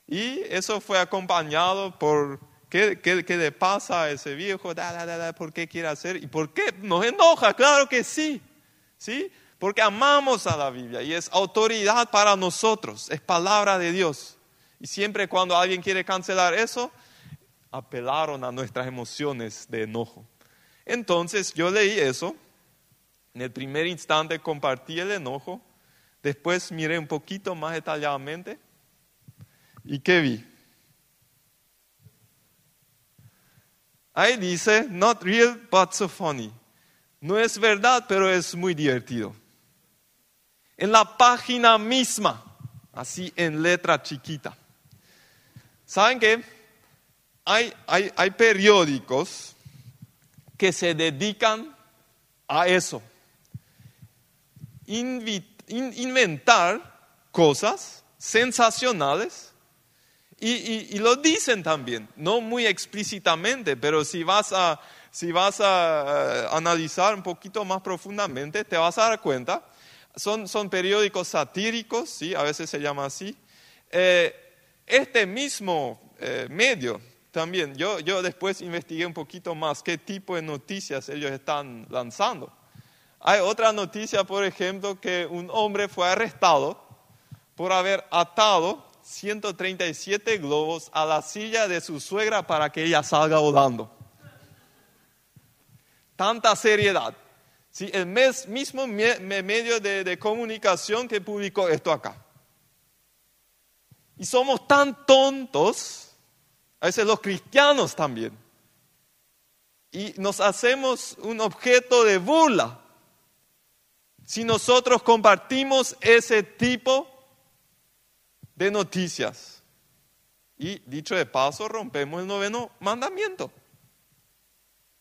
Y 0.07 0.41
eso 0.49 0.79
fue 0.79 0.99
acompañado 0.99 1.97
por 1.99 2.39
¿qué, 2.69 3.25
le 3.27 3.51
pasa 3.51 4.03
a 4.03 4.11
ese 4.11 4.35
viejo? 4.35 4.73
¿Por 5.37 5.53
qué 5.53 5.67
quiere 5.67 5.87
hacer? 5.89 6.23
¿Y 6.23 6.27
por 6.27 6.53
qué 6.53 6.73
nos 6.81 7.05
enoja? 7.05 7.53
Claro 7.53 7.87
que 7.89 8.03
sí. 8.03 8.41
¿Sí? 8.97 9.31
Porque 9.59 9.81
amamos 9.81 10.47
a 10.47 10.55
la 10.55 10.69
Biblia 10.69 11.01
y 11.01 11.13
es 11.13 11.29
autoridad 11.31 12.09
para 12.09 12.35
nosotros, 12.35 13.09
es 13.09 13.19
palabra 13.19 13.77
de 13.77 13.91
Dios. 13.91 14.37
Y 14.79 14.87
siempre 14.87 15.27
cuando 15.27 15.57
alguien 15.57 15.81
quiere 15.81 16.05
cancelar 16.05 16.53
eso, 16.53 16.91
apelaron 17.71 18.43
a 18.43 18.51
nuestras 18.51 18.87
emociones 18.87 19.65
de 19.69 19.83
enojo. 19.83 20.25
Entonces 20.85 21.53
yo 21.53 21.69
leí 21.69 21.99
eso, 21.99 22.35
en 23.33 23.41
el 23.41 23.51
primer 23.51 23.87
instante 23.87 24.39
compartí 24.39 24.99
el 24.99 25.11
enojo, 25.11 25.61
después 26.21 26.71
miré 26.71 26.97
un 26.97 27.07
poquito 27.07 27.55
más 27.55 27.73
detalladamente 27.73 28.59
¿Y 29.89 29.99
qué 29.99 30.19
vi? 30.19 30.45
Ahí 34.13 34.35
dice, 34.35 34.85
not 34.89 35.23
real, 35.23 35.57
but 35.71 35.93
so 35.93 36.09
funny. 36.09 36.51
No 37.21 37.39
es 37.39 37.57
verdad, 37.57 38.03
pero 38.07 38.29
es 38.29 38.53
muy 38.53 38.73
divertido. 38.73 39.33
En 40.75 40.91
la 40.91 41.17
página 41.17 41.77
misma, 41.77 42.43
así 42.91 43.31
en 43.37 43.63
letra 43.63 44.03
chiquita. 44.03 44.57
¿Saben 45.85 46.19
qué? 46.19 46.43
Hay, 47.45 47.73
hay, 47.87 48.11
hay 48.17 48.31
periódicos 48.31 49.55
que 50.57 50.73
se 50.73 50.93
dedican 50.93 51.73
a 52.45 52.67
eso. 52.67 53.01
inventar 55.67 56.81
cosas 57.31 58.03
sensacionales 58.17 59.53
y, 60.39 60.99
lo 60.99 61.15
dicen 61.15 61.63
también, 61.63 62.07
no 62.15 62.41
muy 62.41 62.67
explícitamente, 62.67 63.75
pero 63.75 64.05
si 64.05 64.23
vas 64.23 64.53
a, 64.53 64.79
si 65.09 65.31
vas 65.31 65.59
a 65.61 66.05
eh, 66.05 66.47
analizar 66.51 67.15
un 67.15 67.23
poquito 67.23 67.65
más 67.65 67.81
profundamente, 67.81 68.63
te 68.63 68.77
vas 68.77 68.97
a 68.99 69.09
dar 69.09 69.21
cuenta. 69.21 69.65
Son, 70.15 70.47
son 70.47 70.69
periódicos 70.69 71.29
satíricos, 71.29 72.09
¿sí? 72.09 72.35
a 72.35 72.43
veces 72.43 72.69
se 72.69 72.79
llama 72.79 73.05
así. 73.05 73.35
Eh, 73.91 74.35
este 74.85 75.25
mismo 75.25 76.13
eh, 76.19 76.47
medio 76.49 77.01
también, 77.31 77.75
yo, 77.75 77.99
yo 77.99 78.21
después 78.21 78.61
investigué 78.61 79.05
un 79.05 79.13
poquito 79.13 79.53
más 79.55 79.83
qué 79.83 79.97
tipo 79.97 80.35
de 80.35 80.41
noticias 80.41 81.09
ellos 81.09 81.31
están 81.31 81.87
lanzando. 81.89 82.51
Hay 83.19 83.39
otra 83.39 83.71
noticia, 83.73 84.23
por 84.23 84.43
ejemplo, 84.43 84.99
que 84.99 85.25
un 85.25 85.49
hombre 85.51 85.87
fue 85.87 86.07
arrestado 86.07 86.83
por 87.55 87.73
haber 87.73 88.05
atado 88.11 88.86
137 89.07 90.37
globos 90.39 90.89
a 90.91 91.05
la 91.05 91.21
silla 91.21 91.69
de 91.69 91.79
su 91.79 92.01
suegra 92.01 92.45
para 92.45 92.69
que 92.69 92.83
ella 92.83 93.03
salga 93.03 93.39
volando. 93.39 93.89
Tanta 96.17 96.53
seriedad. 96.57 97.15
¿Sí? 97.71 97.89
El 97.93 98.07
mismo 98.07 98.85
medio 98.85 99.79
de, 99.79 100.03
de 100.03 100.19
comunicación 100.19 101.07
que 101.07 101.21
publicó 101.21 101.69
esto 101.69 101.93
acá. 101.93 102.21
Y 104.17 104.25
somos 104.25 104.67
tan 104.67 105.05
tontos, 105.05 106.09
a 106.81 106.87
veces 106.87 107.05
los 107.05 107.21
cristianos 107.21 107.95
también, 107.95 108.37
y 109.89 110.13
nos 110.17 110.41
hacemos 110.41 111.15
un 111.21 111.39
objeto 111.39 112.03
de 112.03 112.17
burla 112.17 112.81
si 114.25 114.43
nosotros 114.43 115.01
compartimos 115.01 115.95
ese 116.01 116.43
tipo 116.43 117.16
de 118.57 118.71
noticias. 118.71 119.61
Y 120.57 120.79
dicho 120.79 121.15
de 121.15 121.25
paso, 121.25 121.67
rompemos 121.67 122.21
el 122.21 122.27
noveno 122.27 122.71
mandamiento. 122.79 123.51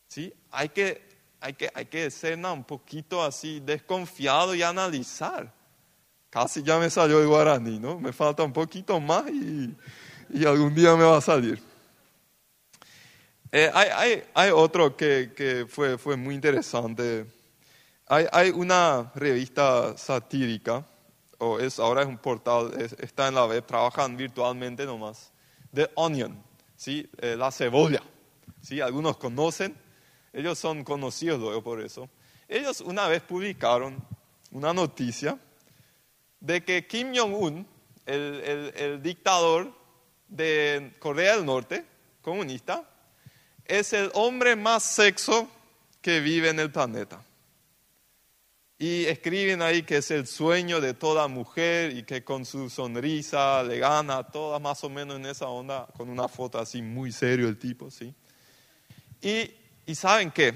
¿Sí? 0.07 0.33
Hay 0.51 0.69
que, 0.69 1.03
hay 1.41 1.55
que, 1.55 1.71
hay 1.75 1.87
que 1.87 2.11
ser 2.11 2.39
un 2.39 2.63
poquito 2.63 3.25
así 3.25 3.61
desconfiado 3.61 4.55
y 4.55 4.63
analizar. 4.63 5.51
Casi 6.29 6.63
ya 6.63 6.79
me 6.79 6.91
salió 6.91 7.21
el 7.21 7.27
guaraní, 7.27 7.79
¿no? 7.79 7.99
Me 7.99 8.13
falta 8.13 8.43
un 8.43 8.53
poquito 8.53 9.01
más 9.01 9.25
y, 9.31 9.75
algún 10.47 10.75
día 10.75 10.95
me 10.95 11.05
va 11.05 11.17
a 11.17 11.21
salir. 11.23 11.63
Eh, 13.51 13.71
hay, 13.73 14.23
hay, 14.35 14.51
otro 14.51 14.95
que, 14.97 15.33
que, 15.35 15.67
fue, 15.67 15.97
fue 15.97 16.17
muy 16.17 16.35
interesante. 16.35 17.25
Hay, 18.07 18.27
hay 18.31 18.51
una 18.51 19.11
revista 19.15 19.97
satírica 19.97 20.85
o 21.39 21.59
es, 21.59 21.79
ahora 21.79 22.03
es 22.03 22.09
un 22.09 22.19
portal, 22.19 22.73
está 22.99 23.29
en 23.29 23.35
la 23.35 23.47
web, 23.47 23.65
trabajan 23.65 24.17
virtualmente 24.17 24.87
nomás. 24.87 25.33
The 25.75 25.91
Onion, 25.95 26.43
¿sí? 26.77 27.09
Eh, 27.19 27.37
la 27.37 27.51
cebolla. 27.51 28.03
¿sí? 28.61 28.81
Algunos 28.81 29.17
conocen 29.17 29.77
ellos 30.37 30.59
son 30.59 30.85
conocidos 30.85 31.41
luego 31.41 31.63
por 31.63 31.81
eso, 31.81 32.11
ellos 32.47 32.83
una 32.83 33.09
vez 33.09 33.23
publicaron 33.23 33.97
una 34.51 34.75
noticia 34.75 35.39
de 36.41 36.63
que 36.63 36.87
Kim 36.87 37.15
Jong-un, 37.17 37.67
el, 38.05 39.01
dictador 39.03 39.73
de 40.29 40.95
Corea 40.99 41.37
del 41.37 41.47
Norte, 41.47 41.87
comunista, 42.21 42.87
es 43.65 43.95
el 43.95 44.11
hombre 44.13 44.57
más 44.57 44.83
sexo 44.83 45.49
que 46.03 46.21
vive 46.21 46.51
en 46.51 46.61
el 46.61 46.71
planeta. 46.71 47.25
Y 48.79 49.07
escriben 49.07 49.63
ahí 49.63 49.83
que 49.83 49.99
es 49.99 50.11
el 50.11 50.27
sueño 50.27 50.81
de 50.83 50.93
toda 50.93 51.29
mujer 51.29 51.97
y 51.97 52.03
que 52.03 52.23
con 52.23 52.45
su 52.45 52.69
sonrisa 52.69 53.63
le 53.63 53.79
gana 53.79 54.23
toda 54.25 54.59
más 54.59 54.85
o 54.85 54.91
menos 54.91 55.17
en 55.17 55.27
esa 55.27 55.49
onda, 55.49 55.87
con 55.97 56.11
una 56.11 56.29
foto 56.29 56.59
así 56.59 56.83
muy 56.83 57.11
serio 57.11 57.49
el 57.49 57.59
tipo, 57.59 57.91
¿sí? 57.91 58.15
Y, 59.23 59.51
y 59.87 59.95
saben 59.95 60.31
qué, 60.31 60.53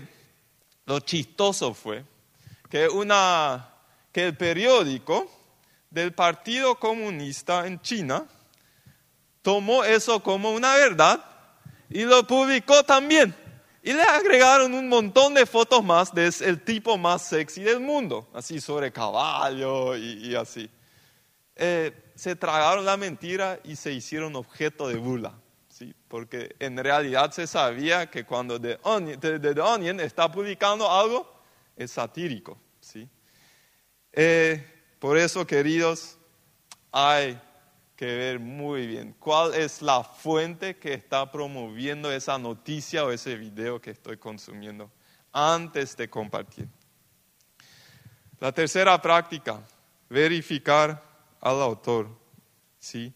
lo 0.84 1.00
chistoso 1.00 1.72
fue 1.72 2.04
que, 2.68 2.88
una, 2.88 3.74
que 4.12 4.26
el 4.26 4.36
periódico 4.36 5.30
del 5.88 6.12
Partido 6.12 6.74
Comunista 6.76 7.66
en 7.66 7.80
China 7.80 8.26
tomó 9.42 9.82
eso 9.84 10.22
como 10.22 10.52
una 10.52 10.76
verdad 10.76 11.24
y 11.88 12.04
lo 12.04 12.26
publicó 12.26 12.82
también. 12.84 13.34
Y 13.82 13.92
le 13.94 14.02
agregaron 14.02 14.74
un 14.74 14.88
montón 14.88 15.32
de 15.32 15.46
fotos 15.46 15.82
más 15.82 16.14
de 16.14 16.30
el 16.40 16.62
tipo 16.62 16.98
más 16.98 17.22
sexy 17.22 17.62
del 17.62 17.80
mundo, 17.80 18.28
así 18.34 18.60
sobre 18.60 18.92
caballo 18.92 19.96
y, 19.96 20.34
así. 20.34 20.68
Eh, 21.56 22.12
se 22.14 22.36
tragaron 22.36 22.84
la 22.84 22.98
mentira 22.98 23.58
y 23.64 23.76
se 23.76 23.92
hicieron 23.92 24.36
objeto 24.36 24.88
de 24.88 24.96
burla, 24.96 25.32
¿sí? 25.68 25.94
porque 26.08 26.54
en 26.58 26.76
realidad 26.76 27.32
se 27.32 27.46
sabía 27.46 28.10
que 28.10 28.24
cuando 28.24 28.60
The 28.60 28.78
Onion, 28.82 30.00
está 30.00 30.30
publicando 30.30 30.90
algo, 30.90 31.40
es 31.74 31.90
satírico. 31.90 32.58
¿sí? 32.80 33.08
Eh, 34.12 34.62
por 34.98 35.16
eso, 35.16 35.46
queridos, 35.46 36.18
hay 36.92 37.40
que 38.00 38.06
ver 38.06 38.40
muy 38.40 38.86
bien 38.86 39.14
cuál 39.18 39.52
es 39.52 39.82
la 39.82 40.02
fuente 40.02 40.78
que 40.78 40.94
está 40.94 41.30
promoviendo 41.30 42.10
esa 42.10 42.38
noticia 42.38 43.04
o 43.04 43.10
ese 43.10 43.36
video 43.36 43.78
que 43.78 43.90
estoy 43.90 44.16
consumiendo 44.16 44.90
antes 45.34 45.94
de 45.98 46.08
compartir. 46.08 46.66
La 48.38 48.52
tercera 48.52 48.98
práctica, 49.02 49.60
verificar 50.08 51.02
al 51.42 51.60
autor. 51.60 52.08
¿sí? 52.78 53.12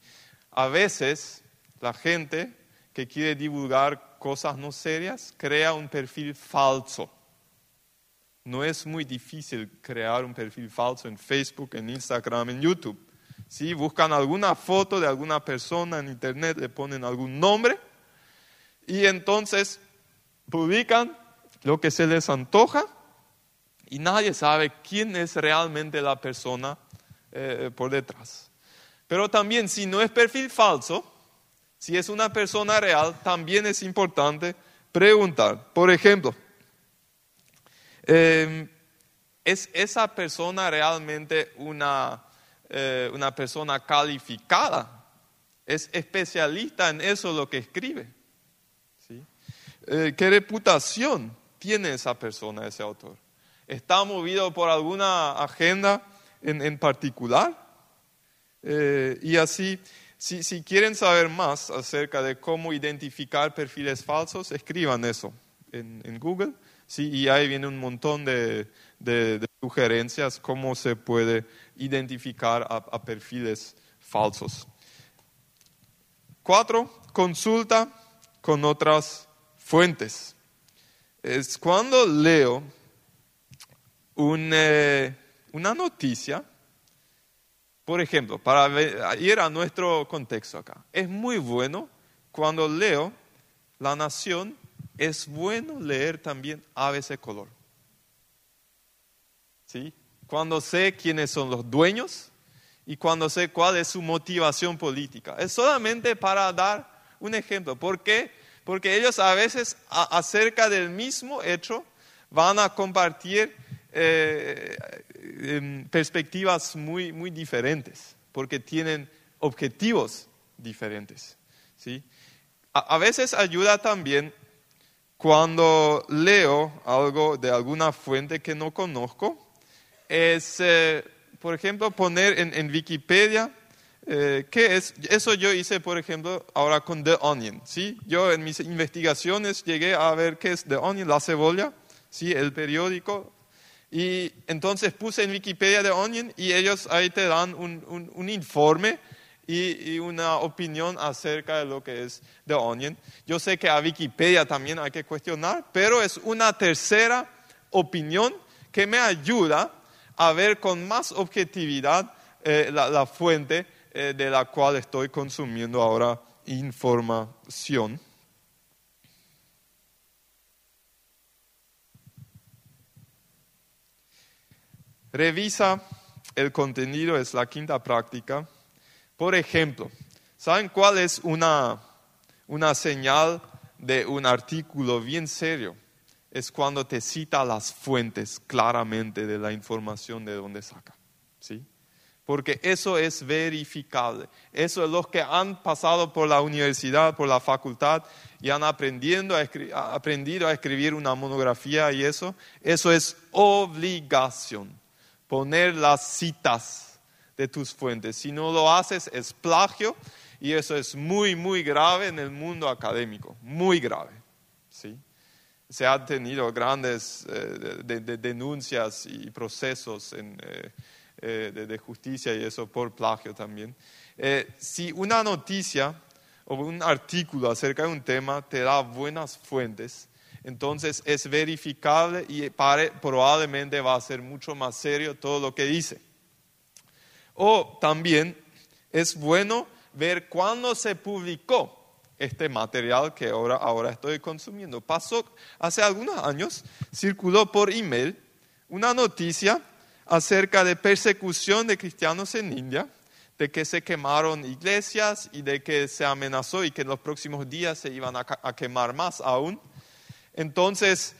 A 0.50 0.69
veces 0.69 1.43
la 1.81 1.95
gente 1.95 2.55
que 2.93 3.09
quiere 3.09 3.35
divulgar 3.35 4.19
cosas 4.19 4.55
no 4.59 4.71
serias 4.71 5.33
crea 5.38 5.73
un 5.73 5.88
perfil 5.88 6.35
falso. 6.35 7.11
No 8.45 8.62
es 8.62 8.85
muy 8.85 9.07
difícil 9.07 9.79
crear 9.81 10.26
un 10.26 10.35
perfil 10.35 10.69
falso 10.69 11.09
en 11.09 11.17
Facebook, 11.17 11.71
en 11.73 11.88
Instagram, 11.88 12.50
en 12.50 12.61
YouTube 12.61 13.13
si 13.55 13.73
Buscan 13.73 14.13
alguna 14.13 14.57
foto 14.57 14.99
de 14.99 15.07
alguna 15.07 15.45
persona 15.45 16.01
en 16.01 16.09
internet, 16.09 16.59
le 16.59 16.69
ponen 16.69 17.05
algún 17.05 17.39
nombre 17.39 17.79
y 18.85 19.07
entonces 19.07 19.79
publican 20.51 21.17
lo 21.63 21.81
que 21.81 21.93
se 21.93 22.09
les 22.09 22.29
antoja 22.29 22.85
y 23.89 24.01
nadie 24.01 24.35
sabe 24.35 24.73
quién 24.83 25.15
es 25.15 25.37
realmente 25.37 26.03
la 26.03 26.21
persona 26.21 26.77
eh, 27.31 27.71
por 27.73 27.93
detrás. 27.93 28.51
Pero 29.07 29.31
también 29.31 29.69
si 29.69 29.87
no 29.87 30.03
es 30.03 30.11
perfil 30.11 30.51
falso, 30.51 31.05
si 31.79 31.97
es 31.97 32.09
una 32.09 32.33
persona 32.33 32.81
real, 32.81 33.21
también 33.23 33.67
es 33.67 33.85
importante 33.85 34.57
preguntar. 34.91 35.73
Por 35.73 35.93
ejemplo, 35.93 36.35
eh, 38.03 38.69
¿es 39.45 39.71
esa 39.73 40.13
persona 40.13 40.69
realmente 40.73 41.53
una 41.55 42.21
eh, 42.68 43.11
una 43.12 43.35
persona 43.35 43.80
calificada, 43.80 45.05
es 45.66 45.88
especialista 45.92 46.90
en 46.90 47.00
eso 47.00 47.33
lo 47.33 47.48
que 47.48 47.59
escribe. 47.59 48.09
Eh, 49.87 50.14
¿Qué 50.16 50.31
reputación 50.31 51.37
tiene 51.59 51.92
esa 51.92 52.18
persona, 52.18 52.66
ese 52.66 52.83
autor? 52.83 53.16
¿Está 53.66 54.05
movido 54.05 54.53
por 54.53 54.70
alguna 54.70 55.33
agenda 55.33 56.03
en, 56.40 56.79
particular? 56.79 57.55
Eh, 58.62 59.18
y 59.22 59.37
así, 59.37 59.79
si, 60.16 60.62
quieren 60.62 60.94
saber 60.94 61.29
más 61.29 61.70
acerca 61.70 62.22
de 62.22 62.38
cómo 62.38 62.72
identificar 62.72 63.55
perfiles 63.55 64.03
falsos, 64.05 64.53
escriban 64.53 65.05
eso 65.05 65.33
en, 65.72 66.18
Google. 66.18 66.53
Sí, 66.87 67.11
y 67.11 67.29
ahí 67.29 67.48
viene 67.48 67.66
un 67.66 67.79
montón 67.79 68.24
de, 68.24 68.66
de 68.98 69.46
sugerencias 69.61 70.40
cómo 70.40 70.74
se 70.74 70.96
puede 70.96 71.44
identificar 71.77 72.67
a, 72.69 73.03
perfiles 73.03 73.77
falsos. 73.99 74.67
Cuatro, 76.43 77.03
consulta 77.13 77.89
con 78.41 78.65
otras 78.65 79.29
fuentes. 79.57 80.37
Es 81.23 81.57
cuando 81.57 82.07
leo 82.07 82.63
eh, 84.17 85.17
una 85.53 85.75
noticia, 85.75 86.45
por 87.85 88.01
ejemplo, 88.01 88.39
para 88.39 89.17
ir 89.17 89.41
a 89.41 89.49
nuestro 89.49 90.07
contexto 90.07 90.59
acá, 90.59 90.85
es 90.93 91.09
muy 91.09 91.39
bueno 91.39 91.89
cuando 92.31 92.69
leo 92.69 93.13
La 93.79 93.97
Nación, 93.97 94.57
es 94.99 95.27
bueno 95.27 95.81
leer 95.81 96.19
también 96.19 96.65
ABC 96.75 97.19
Color. 97.19 97.49
¿Sí? 99.67 99.93
Cuando 100.27 100.61
sé 100.61 100.95
quiénes 100.95 101.31
son 101.31 101.51
los 101.51 101.71
dueños 101.71 102.31
y 102.87 102.97
cuando 102.97 103.29
sé 103.29 103.49
cuál 103.49 103.77
es 103.77 103.89
su 103.89 104.03
motivación 104.03 104.77
política. 104.77 105.37
Es 105.39 105.53
solamente 105.53 106.17
para 106.17 106.53
dar 106.53 107.03
un 107.21 107.35
ejemplo. 107.35 107.77
¿Por 107.77 108.03
qué? 108.03 108.31
Porque 108.65 108.97
ellos 108.97 109.19
a 109.19 109.35
veces 109.35 109.77
acerca 109.89 110.69
del 110.69 110.91
mismo 110.91 111.43
hecho 111.43 111.85
van 112.31 112.59
a 112.59 112.69
compartir 112.69 113.55
eh, 113.93 114.77
em, 115.23 115.89
perspectivas 115.89 116.75
muy, 116.75 117.13
muy 117.13 117.31
diferentes, 117.31 118.17
porque 118.33 118.59
tienen 118.59 119.09
objetivos 119.39 120.27
diferentes. 120.59 121.37
¿sí? 121.77 122.03
a 122.73 122.99
veces 122.99 123.35
ayuda 123.35 123.79
también 123.79 124.35
cuando 125.17 126.05
leo 126.09 126.73
algo 126.85 127.37
de 127.37 127.51
alguna 127.51 127.93
fuente 127.93 128.43
que 128.43 128.55
no 128.55 128.75
conozco 128.75 129.39
es, 130.09 130.57
eh, 130.61 131.05
por 131.40 131.55
ejemplo, 131.55 131.90
poner 131.90 132.38
en, 132.38 132.71
Wikipedia 132.71 133.51
eh, 134.07 134.47
qué 134.51 134.77
es. 134.77 134.95
Eso 135.09 135.35
yo 135.35 135.53
hice, 135.53 135.81
por 135.81 135.99
ejemplo, 135.99 136.47
ahora 136.55 136.81
con 136.81 137.05
The 137.05 137.17
Onion. 137.21 137.62
¿sí? 137.64 137.99
Yo 138.07 138.33
en 138.33 138.45
mis 138.45 138.61
investigaciones 138.61 139.64
llegué 139.64 139.95
a 139.95 140.14
ver 140.14 140.38
qué 140.38 140.53
es 140.53 140.64
The 140.64 140.77
Onion, 140.77 141.09
la 141.09 141.21
cebolla, 141.21 141.73
¿sí? 142.11 142.33
el 142.33 142.53
periódico. 142.53 143.33
Y 143.90 144.33
entonces 144.47 144.93
puse 144.93 145.23
en 145.23 145.31
Wikipedia 145.31 145.83
The 145.83 145.93
Onion 145.93 146.33
y 146.37 146.53
ellos 146.53 146.88
ahí 146.90 147.11
te 147.11 147.27
dan 147.27 147.55
un, 147.55 148.11
un, 148.12 148.29
informe 148.29 148.99
y, 149.47 149.93
y, 149.93 149.99
una 150.01 150.37
opinión 150.38 150.97
acerca 150.99 151.59
de 151.59 151.64
lo 151.64 151.85
que 151.85 152.03
es 152.03 152.21
The 152.47 152.55
Onion. 152.55 152.99
Yo 153.25 153.38
sé 153.38 153.57
que 153.57 153.69
a 153.69 153.79
Wikipedia 153.79 154.47
también 154.47 154.81
hay 154.81 154.90
que 154.90 155.05
cuestionar, 155.05 155.67
pero 155.73 156.03
es 156.03 156.17
una 156.17 156.53
tercera 156.59 157.31
opinión 157.71 158.35
que 158.73 158.88
me 158.88 158.99
ayuda 158.99 159.71
a 160.16 160.33
ver 160.33 160.61
con 160.61 160.87
más 160.87 161.12
objetividad 161.12 162.12
eh, 162.42 162.70
la, 162.72 163.07
fuente 163.07 163.66
eh, 163.92 164.14
de 164.16 164.31
la 164.31 164.44
cual 164.44 164.77
estoy 164.77 165.09
consumiendo 165.09 165.81
ahora 165.81 166.20
información. 166.46 167.98
Revisa 175.12 175.81
el 176.35 176.50
contenido, 176.50 177.16
es 177.16 177.35
la 177.35 177.46
quinta 177.46 177.83
práctica. 177.83 178.48
Por 179.16 179.35
ejemplo, 179.35 179.90
¿saben 180.37 180.68
cuál 180.68 180.98
es 180.98 181.20
una, 181.22 181.81
una 182.48 182.74
señal 182.74 183.40
de 183.79 184.05
un 184.07 184.27
artículo 184.27 185.00
bien 185.00 185.29
serio? 185.29 185.77
Es 186.35 186.51
cuando 186.51 186.85
te 186.85 187.01
cita 187.01 187.44
las 187.44 187.73
fuentes 187.73 188.42
claramente 188.44 189.25
de 189.25 189.38
la 189.38 189.53
información 189.53 190.25
de 190.25 190.35
donde 190.35 190.62
saca. 190.62 190.92
¿sí? 191.38 191.64
Porque 192.27 192.59
eso 192.64 192.99
es 192.99 193.25
verificable. 193.25 194.29
Eso 194.53 194.85
es 194.85 194.90
los 194.90 195.07
que 195.07 195.23
han 195.23 195.62
pasado 195.62 196.12
por 196.12 196.27
la 196.27 196.40
universidad, 196.40 197.14
por 197.14 197.29
la 197.29 197.38
facultad 197.38 198.03
y 198.40 198.51
han 198.51 198.64
aprendiendo 198.64 199.37
a 199.37 199.94
aprendido 199.94 200.49
a 200.49 200.53
escribir 200.53 200.92
una 200.94 201.14
monografía 201.14 201.92
y 201.92 202.03
eso. 202.03 202.35
Eso 202.61 202.90
es 202.90 203.16
obligación. 203.31 204.77
Poner 205.29 205.77
las 205.77 206.05
citas 206.05 206.99
de 207.37 207.47
tus 207.47 207.73
fuentes. 207.73 208.16
Si 208.16 208.33
no 208.33 208.53
lo 208.53 208.73
haces 208.73 209.09
es 209.12 209.33
plagio 209.33 209.94
y 210.40 210.53
eso 210.53 210.75
es 210.75 210.97
muy, 210.97 211.37
muy 211.37 211.62
grave 211.62 212.09
en 212.09 212.18
el 212.18 212.33
mundo 212.33 212.68
académico. 212.68 213.37
Muy 213.40 213.79
grave. 213.79 214.24
Se 215.75 215.85
han 215.85 216.07
tenido 216.07 216.53
grandes 216.53 217.27
eh, 217.29 217.83
de- 217.85 217.99
de- 217.99 218.17
denuncias 218.17 219.07
y 219.07 219.29
procesos 219.33 220.13
eh, 220.13 220.71
eh, 221.21 221.67
de, 221.67 221.79
justicia 221.79 222.33
y 222.33 222.45
eso 222.45 222.69
por 222.69 222.95
plagio 222.95 223.35
también. 223.35 223.75
Si 224.57 224.93
una 224.93 225.25
noticia 225.25 226.01
o 226.45 226.55
un 226.55 226.81
artículo 226.81 227.51
acerca 227.51 227.83
de 227.83 227.89
un 227.89 228.03
tema 228.03 228.41
te 228.49 228.61
da 228.61 228.83
buenas 228.83 229.37
fuentes, 229.37 230.09
entonces 230.45 231.03
es 231.07 231.29
verificable 231.29 232.25
y 232.29 232.49
probablemente 232.51 233.81
va 233.81 233.97
a 233.97 234.01
ser 234.01 234.23
mucho 234.23 234.55
más 234.55 234.77
serio 234.77 235.17
todo 235.17 235.41
lo 235.41 235.57
que 235.57 235.65
dice. 235.65 236.01
O 237.35 237.79
también 237.81 238.39
es 238.93 239.17
bueno 239.17 239.67
ver 239.93 240.29
cuándo 240.29 240.77
se 240.77 240.95
publicó 240.95 241.84
este 242.18 242.48
material 242.48 243.14
que 243.14 243.29
ahora, 243.29 243.57
ahora 243.57 243.90
estoy 243.90 244.18
consumiendo. 244.18 244.81
Pasó 244.81 245.24
hace 245.59 245.83
algunos 245.83 246.16
años, 246.24 246.64
circuló 246.94 247.50
por 247.50 247.72
email 247.72 248.16
una 248.68 248.94
noticia 248.94 249.61
acerca 250.07 250.64
de 250.64 250.77
persecución 250.77 251.66
de 251.66 251.79
cristianos 251.79 252.35
en 252.35 252.57
India, 252.57 252.88
de 253.38 253.50
que 253.50 253.64
se 253.64 253.83
quemaron 253.83 254.44
iglesias 254.44 255.29
y 255.33 255.42
de 255.42 255.62
que 255.62 255.88
se 255.88 256.05
amenazó 256.05 256.64
y 256.64 256.70
que 256.70 256.83
en 256.83 256.88
los 256.88 257.00
próximos 257.00 257.48
días 257.48 257.79
se 257.79 257.92
iban 257.92 258.14
a, 258.16 258.24
quemar 258.55 258.94
más 258.94 259.20
aún. 259.20 259.61
Entonces, 260.35 261.16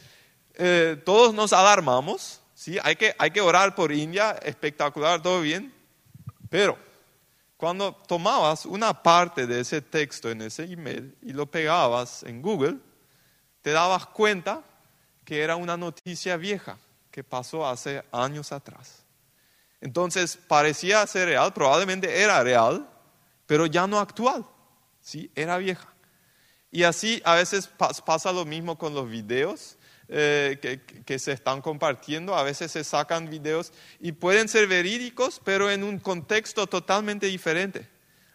eh, 0.55 1.01
todos 1.05 1.35
nos 1.35 1.53
alarmamos, 1.53 2.41
¿sí? 2.55 2.79
hay, 2.83 2.97
que, 2.97 3.15
hay 3.19 3.31
que 3.31 3.41
orar 3.41 3.75
por 3.75 3.91
India, 3.91 4.33
espectacular, 4.43 5.23
todo 5.23 5.41
bien, 5.41 5.75
pero 6.51 6.79
cuando 7.65 7.95
tomabas 7.95 8.67
una 8.67 9.03
parte 9.03 9.47
de 9.47 9.61
ese 9.61 9.81
texto 9.81 10.31
en 10.31 10.43
ese 10.43 10.65
email 10.65 11.17
y 11.23 11.33
lo 11.33 11.47
pegabas 11.47 12.23
en 12.25 12.43
Google, 12.43 12.77
te 13.63 13.71
dabas 13.71 14.05
cuenta 14.05 14.63
que 15.25 15.41
era 15.41 15.57
una 15.57 15.75
noticia 15.75 16.37
vieja 16.37 16.77
que 17.11 17.25
pasó 17.25 17.67
hace 17.67 18.05
años 18.13 18.53
atrás. 18.53 19.07
Entonces 19.81 20.37
parecía 20.37 21.07
ser 21.07 21.29
real, 21.29 21.55
probablemente 21.55 22.21
era 22.21 22.43
real, 22.43 22.87
pero 23.47 23.65
ya 23.65 23.87
no 23.87 23.99
actual, 23.99 24.45
¿sí? 25.01 25.31
Era 25.35 25.57
vieja. 25.57 25.89
Y 26.71 26.83
así 26.83 27.23
a 27.25 27.35
veces 27.37 27.71
pas- 27.79 28.03
pasa 28.05 28.31
lo 28.31 28.45
mismo 28.45 28.77
con 28.77 28.95
los 28.95 29.09
videos 29.09 29.79
eh, 30.09 30.81
que, 31.07 31.19
se 31.19 31.33
están 31.33 31.63
compartiendo. 31.63 32.35
A 32.35 32.43
veces 32.43 32.73
se 32.73 32.85
sacan 32.85 33.31
videos 33.31 33.73
y 34.01 34.13
pueden 34.13 34.49
ser 34.49 34.67
verídicos, 34.67 35.41
pero 35.43 35.71
en 35.71 35.83
un 35.83 35.99
contexto 35.99 36.67
totalmente 36.67 37.27
diferente. 37.27 37.89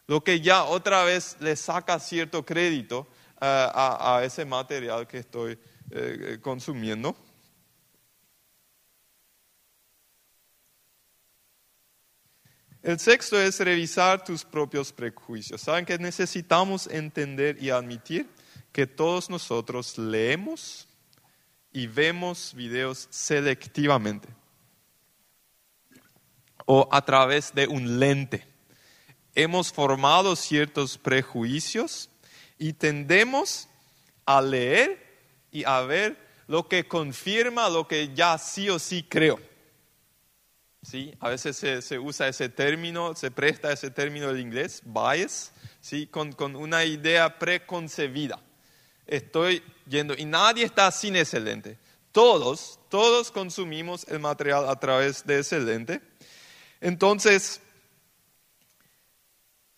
Lo 0.08 0.24
que 0.24 0.42
ya 0.42 0.64
otra 0.64 1.04
vez 1.04 1.38
le 1.40 1.56
saca 1.56 2.00
cierto 2.00 2.44
crédito 2.46 3.08
eh, 3.42 3.46
a, 3.46 4.18
a 4.18 4.24
ese 4.24 4.46
material 4.46 5.08
que 5.08 5.20
estoy 5.20 5.60
eh, 5.92 6.40
consumiendo. 6.42 7.16
El 12.82 13.00
sexto 13.00 13.40
es 13.40 13.60
revisar 13.60 14.24
tus 14.24 14.44
propios 14.44 14.92
prejuicios. 14.92 15.62
Saben 15.62 15.86
que 15.86 15.98
necesitamos 15.98 16.88
entender 16.88 17.62
y 17.62 17.70
admitir 17.70 18.28
que 18.72 18.88
todos 18.88 19.30
nosotros 19.30 19.98
leemos 19.98 20.89
y 21.72 21.88
vemos 21.88 22.54
videos 22.54 23.08
selectivamente 23.10 24.28
o 26.72 26.88
a 26.92 27.04
través 27.04 27.54
de 27.56 27.66
un 27.68 28.00
lente. 28.00 28.46
Hemos 29.34 29.74
formado 29.74 30.36
ciertos 30.36 31.00
prejuicios 31.00 32.12
y 32.60 32.74
tendemos 32.74 33.68
a 34.26 34.40
leer 34.40 35.04
y 35.52 35.64
a 35.64 35.82
ver 35.82 36.18
lo 36.48 36.68
que 36.68 36.88
confirma 36.88 37.70
lo 37.70 37.88
que 37.88 38.14
ya 38.14 38.38
sí 38.38 38.70
o 38.70 38.78
sí 38.78 39.02
creo. 39.02 39.40
¿sí? 40.84 41.14
A 41.20 41.30
veces 41.30 41.58
se, 41.58 41.98
usa 41.98 42.28
ese 42.28 42.50
término, 42.50 43.16
se 43.16 43.32
presta 43.32 43.72
ese 43.72 43.90
término 43.90 44.28
del 44.28 44.40
inglés, 44.40 44.84
bias, 44.86 45.52
¿sí? 45.82 46.06
con, 46.06 46.34
con 46.34 46.56
una 46.56 46.86
idea 46.86 47.40
preconcebida. 47.40 48.40
Estoy 49.10 49.64
yendo, 49.88 50.14
y 50.16 50.24
nadie 50.24 50.66
está 50.66 50.92
sin 50.92 51.16
ese 51.16 51.40
lente. 51.40 51.80
Todos, 52.12 52.80
todos 52.90 53.32
consumimos 53.32 54.06
el 54.08 54.20
material 54.20 54.70
a 54.70 54.80
través 54.80 55.26
de 55.26 55.40
ese 55.40 55.60
lente. 55.60 56.00
Entonces, 56.80 57.60